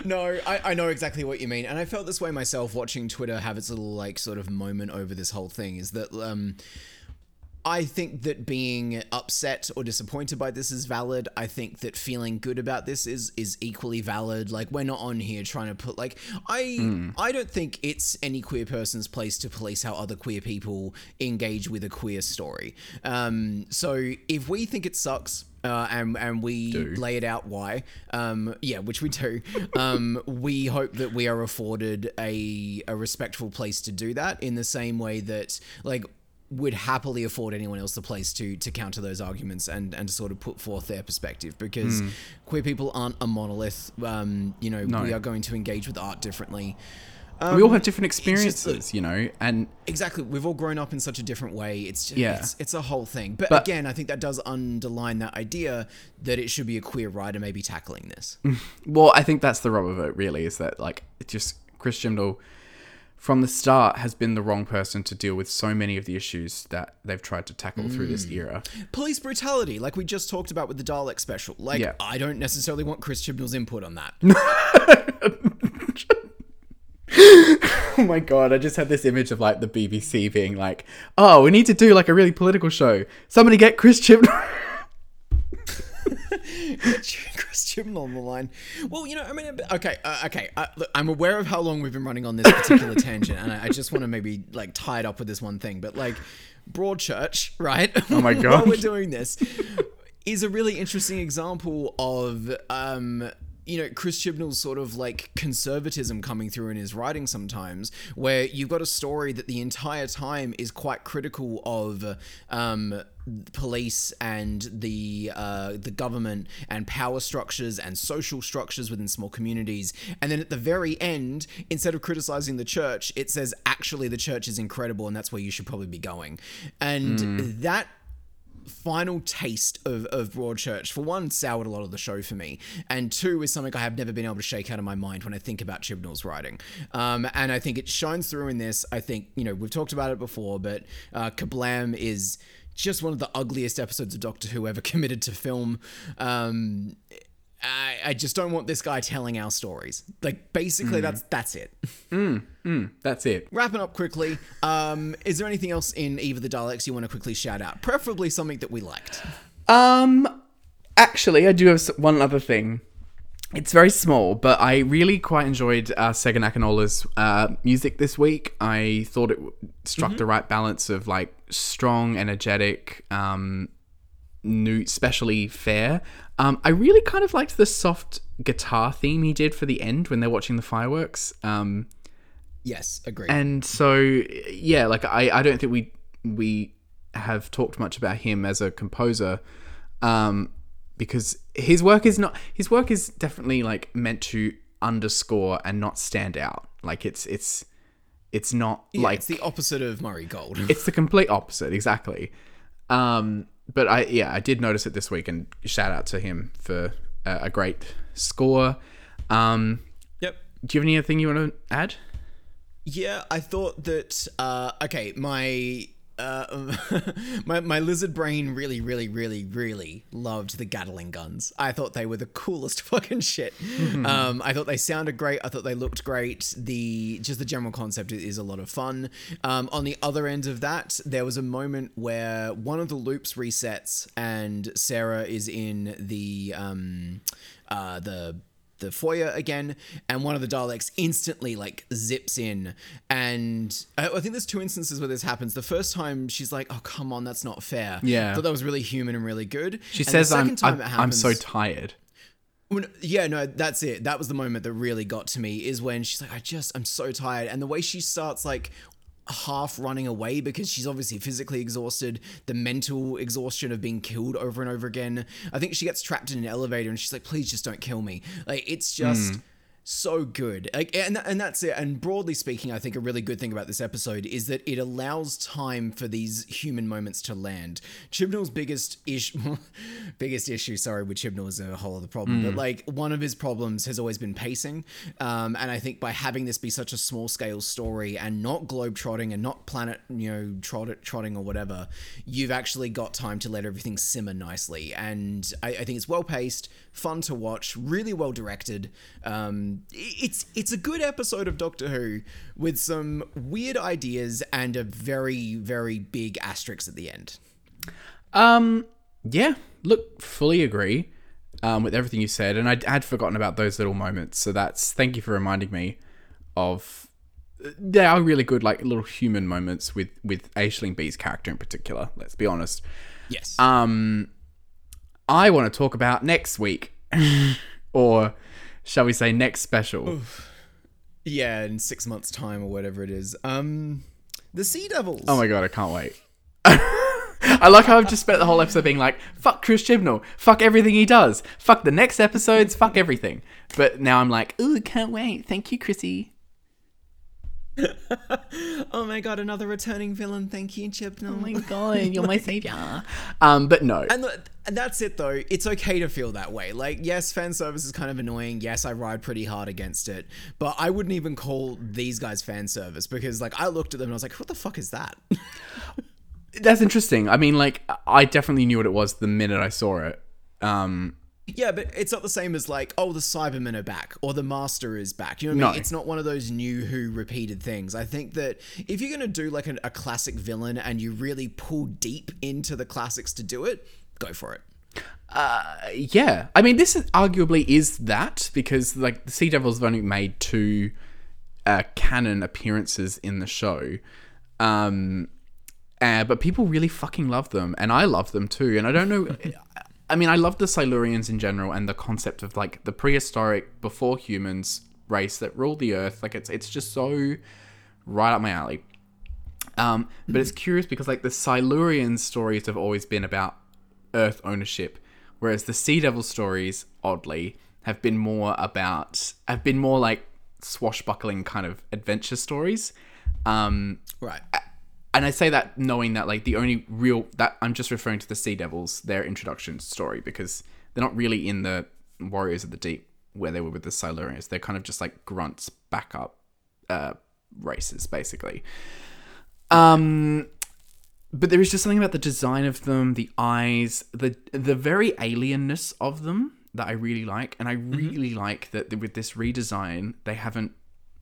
[0.04, 3.08] no, I, I know exactly what you mean, and I felt this way myself watching
[3.08, 5.76] Twitter have its little like sort of moment over this whole thing.
[5.76, 6.56] Is that um,
[7.64, 11.28] I think that being upset or disappointed by this is valid.
[11.36, 14.50] I think that feeling good about this is is equally valid.
[14.50, 18.40] Like we're not on here trying to put like I I don't think it's any
[18.40, 22.74] queer person's place to police how other queer people engage with a queer story.
[23.04, 25.44] Um, so if we think it sucks.
[25.64, 29.40] Uh, and and we lay it out why, um, yeah, which we do.
[29.76, 34.56] Um, we hope that we are afforded a a respectful place to do that in
[34.56, 36.04] the same way that like
[36.52, 40.14] would happily afford anyone else the place to to counter those arguments and and to
[40.14, 42.02] sort of put forth their perspective because
[42.46, 43.90] queer people aren't a monolith.
[44.02, 46.76] Um, you know, we are going to engage with art differently.
[47.54, 50.92] we all have different Um, just experiences, you know, and Exactly, we've all grown up
[50.92, 51.80] in such a different way.
[51.80, 52.36] It's just, Yeah.
[52.38, 53.34] it's, it's a whole thing.
[53.34, 55.88] But, But- again, I think that does underline that idea
[56.22, 58.38] that it should be a queer writer maybe tackling this.
[58.86, 60.16] well, I think that's the rub of it.
[60.16, 62.36] Really, is that like it just Chris Chibnall
[63.22, 66.16] from the start has been the wrong person to deal with so many of the
[66.16, 68.32] issues that they've tried to tackle through this Mm.
[68.32, 68.62] era.
[68.90, 71.54] Police brutality, like we just talked about with the Dalek special.
[71.56, 71.92] Like, Yeah.
[72.00, 74.14] I don't necessarily want Chris Chibnall's input on that.
[77.98, 80.84] Oh my god, I just had this image of like the BBC being like,
[81.18, 83.04] "Oh, we need to do like a really political show.
[83.28, 84.48] Somebody get Chris Chibnall."
[86.04, 88.50] Chris Chibnall on the line.
[88.88, 90.50] Well, you know, I mean, okay, uh, okay.
[90.56, 93.52] Uh, look, I'm aware of how long we've been running on this particular tangent, and
[93.52, 95.80] I, I just want to maybe like tie it up with this one thing.
[95.80, 96.16] But like,
[96.70, 97.90] Broadchurch, right?
[98.10, 98.68] Oh my While God.
[98.68, 99.36] we're doing this,
[100.26, 103.30] is a really interesting example of um
[103.66, 108.44] you know chris chibnall's sort of like conservatism coming through in his writing sometimes where
[108.44, 112.16] you've got a story that the entire time is quite critical of
[112.50, 113.02] um
[113.52, 119.92] police and the uh, the government and power structures and social structures within small communities.
[120.20, 124.16] And then at the very end instead of criticizing the church it says actually the
[124.16, 126.38] church is incredible and that's where you should probably be going.
[126.80, 127.18] And
[127.62, 127.86] that
[128.66, 132.58] final taste of, of Broadchurch, for one, soured a lot of the show for me,
[132.88, 135.24] and two, is something I have never been able to shake out of my mind
[135.24, 136.60] when I think about Chibnall's writing.
[136.92, 138.84] Um, and I think it shines through in this.
[138.92, 142.38] I think, you know, we've talked about it before, but uh, Kerblam is
[142.74, 145.80] just one of the ugliest episodes of Doctor Who ever committed to film.
[146.18, 146.96] Um,
[147.62, 150.02] I, I just don't want this guy telling our stories.
[150.22, 151.72] Like, basically, that's that's it.
[153.02, 153.48] That's it.
[153.50, 157.04] Wrapping up quickly, um, is there anything else in Eve of the Daleks you want
[157.04, 157.82] to quickly shout out?
[157.82, 159.20] Preferably something that we liked.
[159.66, 160.42] Um,
[160.96, 162.80] actually, I do have one other thing.
[163.54, 168.54] It's very small, but I really quite enjoyed uh, Segun Akinola's uh, music this week.
[168.60, 169.38] I thought it
[169.84, 173.68] struck the right balance of like strong, energetic, um,
[174.42, 176.00] new, especially fair.
[176.42, 180.08] Um, I really kind of liked the soft guitar theme he did for the end
[180.08, 181.32] when they're watching the fireworks.
[181.42, 181.86] Um,
[182.64, 183.26] Yes, agree.
[183.28, 183.94] and so
[184.50, 185.92] yeah like i i don't think we
[186.24, 186.74] we
[187.12, 189.40] have talked much about him as a composer
[190.00, 190.48] um
[190.96, 195.98] because his work is not his work is definitely like meant to underscore and not
[195.98, 197.64] stand out like it's it's
[198.30, 200.58] it's not Yeah, like it's the opposite of Murray Gold.
[200.70, 202.30] it's the complete opposite exactly
[202.90, 206.52] um but i yeah i did notice it this week and shout out to him
[206.58, 206.92] for
[207.24, 208.76] a, a great score
[209.30, 209.80] um
[210.20, 210.36] yep.
[210.64, 211.94] do you have anything you want to add
[212.84, 214.26] Yeah, I thought that.
[214.38, 215.88] Uh, okay, my.
[216.22, 217.02] Uh,
[217.46, 221.52] my my lizard brain really really really really loved the Gatling guns.
[221.58, 223.54] I thought they were the coolest fucking shit.
[224.04, 225.40] um, I thought they sounded great.
[225.42, 226.54] I thought they looked great.
[226.56, 229.10] The just the general concept is a lot of fun.
[229.42, 232.94] Um, on the other end of that, there was a moment where one of the
[232.94, 237.20] loops resets and Sarah is in the um,
[237.68, 238.36] uh, the
[238.82, 239.76] the foyer again,
[240.08, 242.74] and one of the Daleks instantly like zips in.
[243.08, 245.54] And I, I think there's two instances where this happens.
[245.54, 248.32] The first time she's like, "Oh come on, that's not fair." Yeah.
[248.32, 249.80] I thought that was really human and really good.
[249.90, 251.94] she And says the i'm time I'm, it I'm so tired
[252.72, 254.04] when, yeah, no, that's it.
[254.04, 255.58] That was the moment that really got to me.
[255.58, 258.70] Is when she's like, "I just, I'm so tired," and the way she starts like
[259.28, 264.62] half running away because she's obviously physically exhausted, the mental exhaustion of being killed over
[264.62, 265.26] and over again.
[265.52, 268.02] I think she gets trapped in an elevator and she's like, "Please just don't kill
[268.02, 269.40] me." Like it's just hmm.
[269.84, 270.70] So good.
[270.72, 271.74] Like and and that's it.
[271.76, 274.78] And broadly speaking, I think a really good thing about this episode is that it
[274.78, 277.80] allows time for these human moments to land.
[278.10, 279.56] Chibnall's biggest issue
[280.18, 283.34] biggest issue, sorry, with Chibnall is a whole other problem, but like one of his
[283.34, 284.84] problems has always been pacing.
[285.20, 288.66] Um, and I think by having this be such a small scale story and not
[288.66, 291.88] globe trotting and not planet, you know, trot, trotting or whatever,
[292.24, 294.94] you've actually got time to let everything simmer nicely.
[294.94, 298.90] And I, I think it's well paced, fun to watch, really well directed.
[299.24, 302.20] Um, it's it's a good episode of Doctor Who
[302.56, 307.38] with some weird ideas and a very very big asterisk at the end.
[308.32, 308.86] Um,
[309.24, 311.10] yeah, look, fully agree
[311.62, 314.38] um, with everything you said, and I had forgotten about those little moments.
[314.38, 315.98] So that's thank you for reminding me
[316.56, 317.08] of.
[317.78, 322.10] They are really good, like little human moments with with Aisling Bea's character in particular.
[322.16, 322.82] Let's be honest.
[323.28, 323.56] Yes.
[323.58, 324.30] Um,
[325.28, 326.92] I want to talk about next week,
[327.92, 328.34] or
[328.84, 330.20] shall we say next special?
[331.24, 333.36] Yeah, in six months' time or whatever it is.
[333.44, 334.04] Um,
[334.52, 335.24] the Sea Devils.
[335.28, 336.20] Oh my god, I can't wait.
[336.64, 340.62] I like how I've just spent the whole episode being like, fuck Chris Chibnall, fuck
[340.62, 343.42] everything he does, fuck the next episodes, fuck everything.
[343.76, 345.46] But now I'm like, ooh, can't wait.
[345.46, 346.31] Thank you, Chrissy.
[348.92, 350.48] oh my god, another returning villain.
[350.48, 351.30] Thank you, Chibnall.
[351.30, 353.02] Oh my god, you're my savior.
[353.40, 354.06] Um, but no.
[354.08, 354.24] And
[354.66, 355.42] that's it though.
[355.50, 356.72] It's okay to feel that way.
[356.72, 358.60] Like, yes, fan service is kind of annoying.
[358.60, 360.26] Yes, I ride pretty hard against it.
[360.58, 364.06] But I wouldn't even call these guys fan service because, like, I looked at them
[364.06, 365.16] and I was like, what the fuck is that?
[366.60, 367.28] That's interesting.
[367.28, 370.22] I mean, like, I definitely knew what it was the minute I saw it.
[370.60, 371.16] Um,
[371.46, 374.42] yeah, but it's not the same as like, oh, the Cybermen are back or the
[374.42, 375.42] Master is back.
[375.42, 375.74] You know what I mean?
[375.74, 375.80] No.
[375.80, 377.94] It's not one of those new Who repeated things.
[377.94, 381.48] I think that if you're gonna do like an, a classic villain and you really
[381.48, 383.86] pull deep into the classics to do it,
[384.18, 384.60] go for it.
[386.14, 390.02] yeah, I mean, this is arguably is that because like the Sea Devils have only
[390.02, 390.92] made two
[391.66, 393.98] uh, canon appearances in the show,
[394.60, 395.28] um,
[396.00, 398.76] uh, but people really fucking love them, and I love them too.
[398.76, 399.36] And I don't know,
[400.12, 403.80] I mean, I love the Silurians in general and the concept of like the prehistoric
[403.80, 406.22] before humans race that ruled the earth.
[406.22, 407.36] Like it's it's just so
[408.04, 408.84] right up my alley.
[409.78, 413.56] Um, but it's curious because like the Silurian stories have always been about
[414.12, 414.98] Earth ownership,
[415.38, 420.26] whereas the Sea Devil stories, oddly, have been more about have been more like
[420.60, 422.92] swashbuckling kind of adventure stories.
[423.46, 424.42] Um, Right.
[425.14, 428.28] And I say that knowing that like the only real that I'm just referring to
[428.28, 430.62] the Sea Devils, their introduction story, because
[430.94, 431.86] they're not really in the
[432.20, 434.48] Warriors of the Deep where they were with the Silurians.
[434.48, 436.36] They're kind of just like grunts backup
[436.88, 437.14] uh,
[437.60, 438.62] races, basically.
[439.70, 440.48] Um,
[441.32, 445.12] but there is just something about the design of them, the eyes, the the very
[445.12, 450.14] alienness of them that I really like, and I really like that with this redesign
[450.24, 450.72] they haven't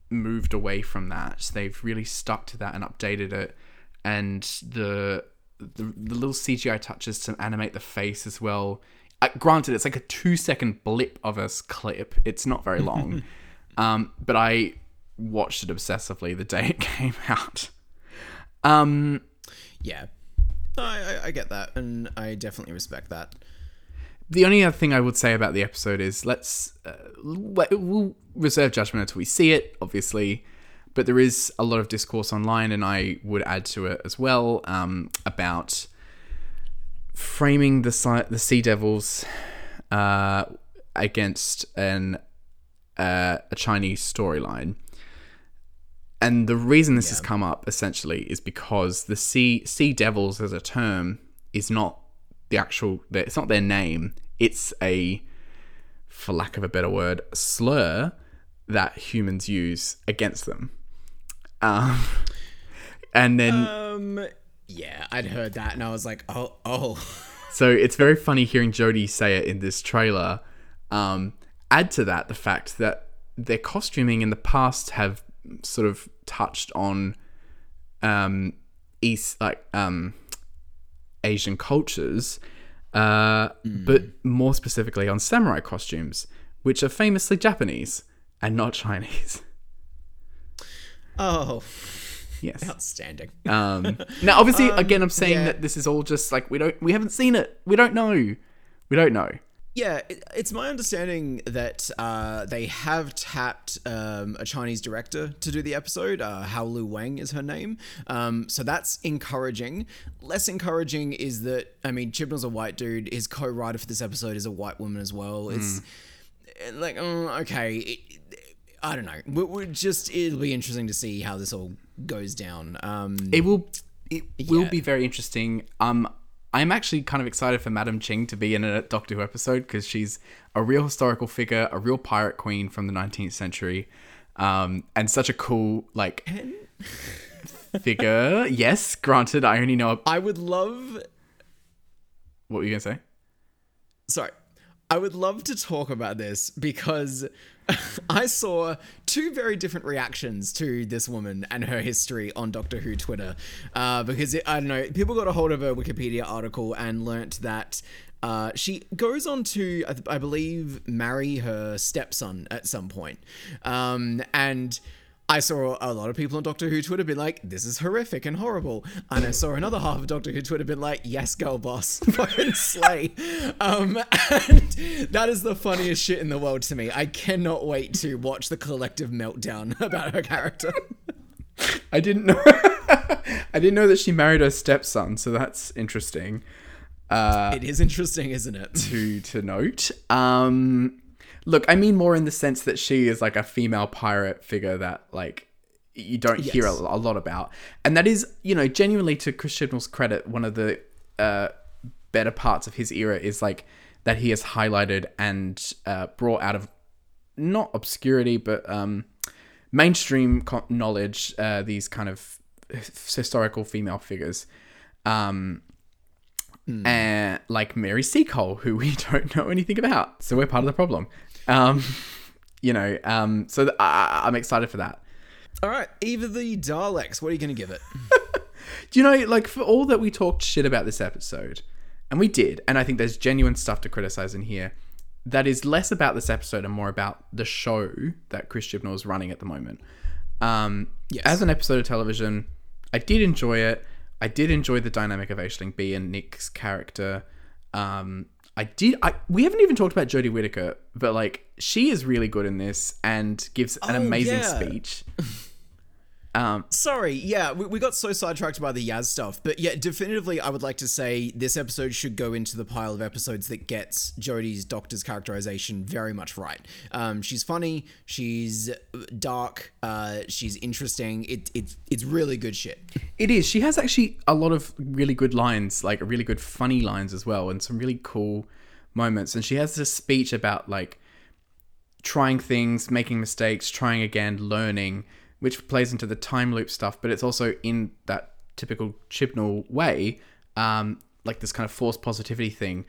[0.09, 1.51] moved away from that.
[1.53, 3.55] They've really stuck to that and updated it,
[4.03, 5.25] and the
[5.59, 8.81] the, the little CGI touches to animate the face as well.
[9.21, 12.15] Uh, granted, it's like a two second blip of a clip.
[12.25, 13.21] It's not very long,
[13.77, 14.73] um, but I
[15.17, 17.69] watched it obsessively the day it came out.
[18.63, 19.21] Um,
[19.83, 20.07] Yeah.
[20.77, 23.35] I, I, I get that, and I definitely respect that.
[24.29, 26.93] the only other thing I would say about the episode is let's uh,
[27.23, 30.45] we'll reserve judgment until we see it, obviously.
[30.93, 34.19] But there is a lot of discourse online, and I would add to it as
[34.19, 35.87] well um, about
[37.13, 39.25] framing the the Sea Devils
[39.91, 40.45] uh,
[40.95, 42.17] against an
[42.97, 44.75] uh, a Chinese storyline.
[46.21, 50.53] And the reason this has come up essentially is because the Sea Sea Devils as
[50.53, 51.19] a term
[51.51, 51.99] is not
[52.49, 54.13] the actual it's not their name.
[54.39, 55.23] It's a
[56.07, 58.11] for lack of a better word, slur
[58.67, 60.71] that humans use against them.
[61.61, 61.99] Um,
[63.13, 64.27] and then Um,
[64.67, 66.97] yeah, I'd heard that, and I was like, oh, oh.
[67.51, 70.39] So it's very funny hearing Jodie say it in this trailer.
[70.89, 71.33] Um,
[71.69, 73.07] add to that the fact that
[73.37, 75.21] their costuming in the past have
[75.61, 77.13] sort of touched on
[78.01, 78.53] um,
[79.01, 80.13] East, like um,
[81.25, 82.39] Asian cultures,
[82.93, 86.27] uh, but more specifically on samurai costumes,
[86.61, 88.05] which are famously Japanese
[88.41, 89.41] and not Chinese.
[91.19, 91.63] Oh,
[92.41, 92.67] Yes.
[92.67, 93.29] outstanding.
[93.47, 95.45] Um, now, obviously, again, I'm saying yeah.
[95.45, 97.59] that this is all just like we don't, we haven't seen it.
[97.65, 98.35] We don't know.
[98.89, 99.29] We don't know.
[99.73, 105.51] Yeah, it, it's my understanding that uh, they have tapped um, a Chinese director to
[105.51, 106.19] do the episode.
[106.19, 107.77] Uh, Haolu Wang is her name.
[108.07, 109.85] Um, so that's encouraging.
[110.21, 113.13] Less encouraging is that, I mean, Chibnall's a white dude.
[113.13, 115.49] His co writer for this episode is a white woman as well.
[115.49, 115.79] It's
[116.67, 117.77] uh, like, uh, okay.
[117.77, 117.99] It,
[118.83, 119.21] I don't know.
[119.27, 121.71] We, we just, it'll be interesting to see how this all
[122.05, 122.77] goes down.
[122.83, 123.67] Um, It will
[124.09, 124.69] it will Yeah.
[124.69, 125.63] be very interesting.
[125.79, 126.07] Um
[126.53, 129.59] I'm actually kind of excited for Madame Ching to be in a Doctor Who episode
[129.61, 130.19] because she's
[130.53, 133.87] a real historical figure, a real pirate queen from the 19th century,
[134.35, 136.29] um, and such a cool like
[137.81, 138.45] figure.
[138.47, 141.01] Yes, granted, I only know I would love
[142.47, 142.99] what were you gonna say.
[144.09, 144.31] sorry.
[144.89, 147.25] I would love to talk about this because
[148.09, 152.95] I saw two very different reactions to this woman and her history on Doctor Who
[152.95, 153.35] Twitter.
[153.73, 157.05] Uh, because it, I don't know, people got a hold of a Wikipedia article and
[157.05, 157.81] learnt that
[158.23, 163.19] uh, she goes on to, I, I believe, marry her stepson at some point.
[163.63, 164.79] Um, and
[165.31, 168.25] I saw a lot of people on Doctor Who Twitter be like, "This is horrific
[168.25, 171.57] and horrible," and I saw another half of Doctor Who Twitter be like, "Yes, girl
[171.57, 173.13] boss, fucking slay."
[173.61, 173.97] Um,
[174.41, 176.91] and that is the funniest shit in the world to me.
[176.93, 180.73] I cannot wait to watch the collective meltdown about her character.
[181.93, 182.41] I didn't know.
[182.45, 186.43] I didn't know that she married her stepson, so that's interesting.
[187.09, 188.73] Uh, it is interesting, isn't it?
[188.73, 189.91] to to note.
[190.09, 191.00] Um,
[191.45, 194.77] look, I mean more in the sense that she is like a female pirate figure
[194.77, 195.47] that like
[195.93, 197.51] you don't hear a, a lot about,
[197.83, 200.79] and that is you know genuinely to Chris Chibnall's credit, one of the
[201.19, 201.49] uh,
[202.11, 203.65] better parts of his era is like
[204.03, 206.67] that he has highlighted and uh, brought out of
[207.37, 209.05] not obscurity but um,
[209.71, 212.39] mainstream co- knowledge uh, these kind of
[212.69, 214.45] historical female figures.
[215.05, 215.61] Um,
[216.85, 220.73] and like Mary Seacole, who we don't know anything about, so we're part of the
[220.73, 221.07] problem.
[221.47, 221.83] Um,
[222.61, 225.01] you know, um, so th- I, I'm excited for that.
[225.63, 227.21] All right, Eve of the Daleks.
[227.21, 227.81] What are you going to give it?
[228.91, 231.61] Do you know, like for all that we talked shit about this episode,
[232.09, 234.73] and we did, and I think there's genuine stuff to criticize in here.
[235.25, 237.91] That is less about this episode and more about the show
[238.29, 239.81] that Chris Chibnall is running at the moment.
[240.39, 241.25] Um, Yes.
[241.25, 242.47] As an episode of television,
[242.93, 243.85] I did enjoy it.
[244.21, 247.23] I did enjoy the dynamic of Aisling Bea and Nick's character.
[247.73, 248.27] Um,
[248.57, 248.95] I did.
[249.01, 252.57] I we haven't even talked about Jodie Whittaker, but like she is really good in
[252.57, 254.59] this and gives an Oh, amazing yeah.
[254.59, 255.03] speech.
[256.33, 260.39] Um, Sorry, yeah, we, we got so sidetracked by the Yaz stuff, but yeah, definitively,
[260.39, 263.67] I would like to say this episode should go into the pile of episodes that
[263.67, 266.65] gets Jodie's doctor's characterization very much right.
[266.91, 268.69] Um, she's funny, she's
[269.19, 271.25] dark, uh, she's interesting.
[271.25, 272.79] It, it it's really good shit.
[273.17, 273.45] It is.
[273.45, 277.25] She has actually a lot of really good lines, like really good funny lines as
[277.25, 278.47] well, and some really cool
[278.93, 279.35] moments.
[279.35, 280.97] And she has this speech about like
[282.03, 285.03] trying things, making mistakes, trying again, learning,
[285.41, 290.19] which plays into the time loop stuff, but it's also in that typical Chibnall way,
[290.55, 292.85] um, like this kind of forced positivity thing.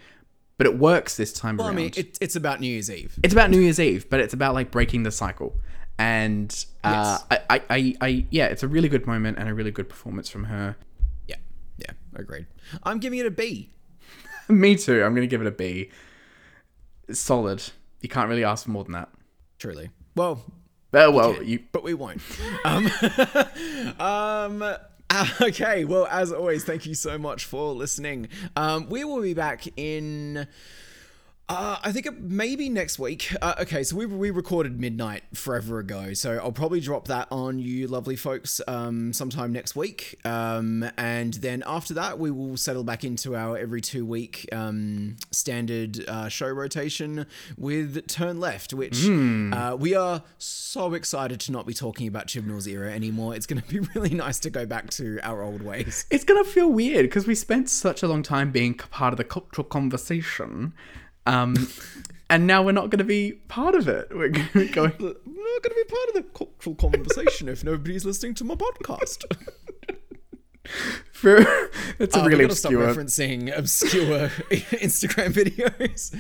[0.59, 1.77] But it works this time Well, I around.
[1.77, 3.19] mean, it, it's about New Year's Eve.
[3.25, 5.59] it's about New Year's Eve, but it's about like breaking the cycle.
[5.99, 9.71] And uh, I, I, I, I, yeah, it's a really good moment and a really
[9.71, 10.77] good performance from her.
[11.27, 11.37] Yeah,
[11.79, 12.47] yeah, agreed.
[12.83, 13.71] I'm giving it a B.
[14.49, 15.03] Me too.
[15.05, 15.91] I'm going to give it a B.
[17.09, 17.63] It's Solid.
[18.01, 19.09] You can't really ask for more than that.
[19.59, 19.91] Truly.
[20.17, 20.43] Well,
[20.93, 21.61] Well, you.
[21.73, 22.21] but we won't.
[22.65, 22.87] um,
[23.99, 25.85] um, uh, okay.
[25.85, 28.29] Well, as always, thank you so much for listening.
[28.57, 30.47] Um, we will be back in.
[31.53, 33.35] Uh, I think maybe next week.
[33.43, 37.59] Uh, okay, so we, we recorded midnight forever ago, so I'll probably drop that on
[37.59, 40.19] you, lovely folks, um, sometime next week.
[40.25, 45.17] Um, and then after that, we will settle back into our every two week um,
[45.31, 47.27] standard uh, show rotation
[47.59, 52.67] with Turn Left, which uh, we are so excited to not be talking about Chibnall's
[52.67, 53.37] era anymore.
[53.37, 56.07] It's going to be really nice to go back to our old ways.
[56.09, 59.19] It's going to feel weird because we spent such a long time being part of
[59.19, 60.73] the cultural conversation.
[61.27, 61.69] Um,
[62.31, 64.09] and now we're not going to be part of it.
[64.11, 68.05] We're going to be not going to be part of the cultural conversation if nobody's
[68.05, 69.25] listening to my podcast.
[71.13, 71.37] For,
[71.99, 72.95] it's a Oh, really gotta stop obscure.
[72.95, 74.29] referencing obscure
[74.81, 76.13] Instagram videos.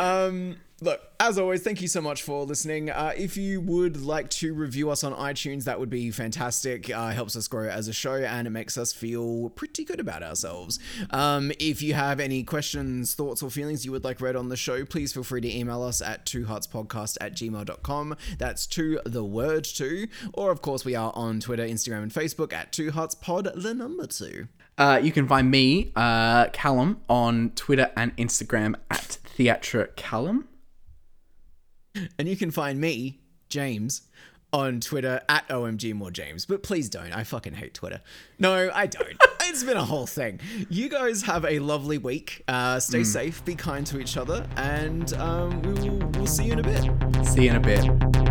[0.00, 2.90] Um, look, as always, thank you so much for listening.
[2.90, 6.90] Uh, if you would like to review us on iTunes, that would be fantastic.
[6.90, 10.22] Uh, helps us grow as a show and it makes us feel pretty good about
[10.22, 10.78] ourselves.
[11.10, 14.56] Um, if you have any questions, thoughts, or feelings you would like read on the
[14.56, 18.16] show, please feel free to email us at twoheartspodcast at gmail.com.
[18.38, 20.08] That's two, the word two.
[20.32, 23.74] Or, of course, we are on Twitter, Instagram, and Facebook at two hearts pod, the
[23.74, 24.48] number two.
[24.78, 30.48] Uh, you can find me, uh, Callum, on Twitter and Instagram at Theatra Callum.
[32.18, 34.02] And you can find me, James,
[34.52, 36.46] on Twitter at OMG More James.
[36.46, 37.12] But please don't.
[37.12, 38.00] I fucking hate Twitter.
[38.38, 39.16] No, I don't.
[39.42, 40.40] it's been a whole thing.
[40.68, 42.42] You guys have a lovely week.
[42.48, 46.52] Uh, stay safe, be kind to each other, and um, we will we'll see you
[46.52, 47.26] in a bit.
[47.26, 48.29] See you in a bit.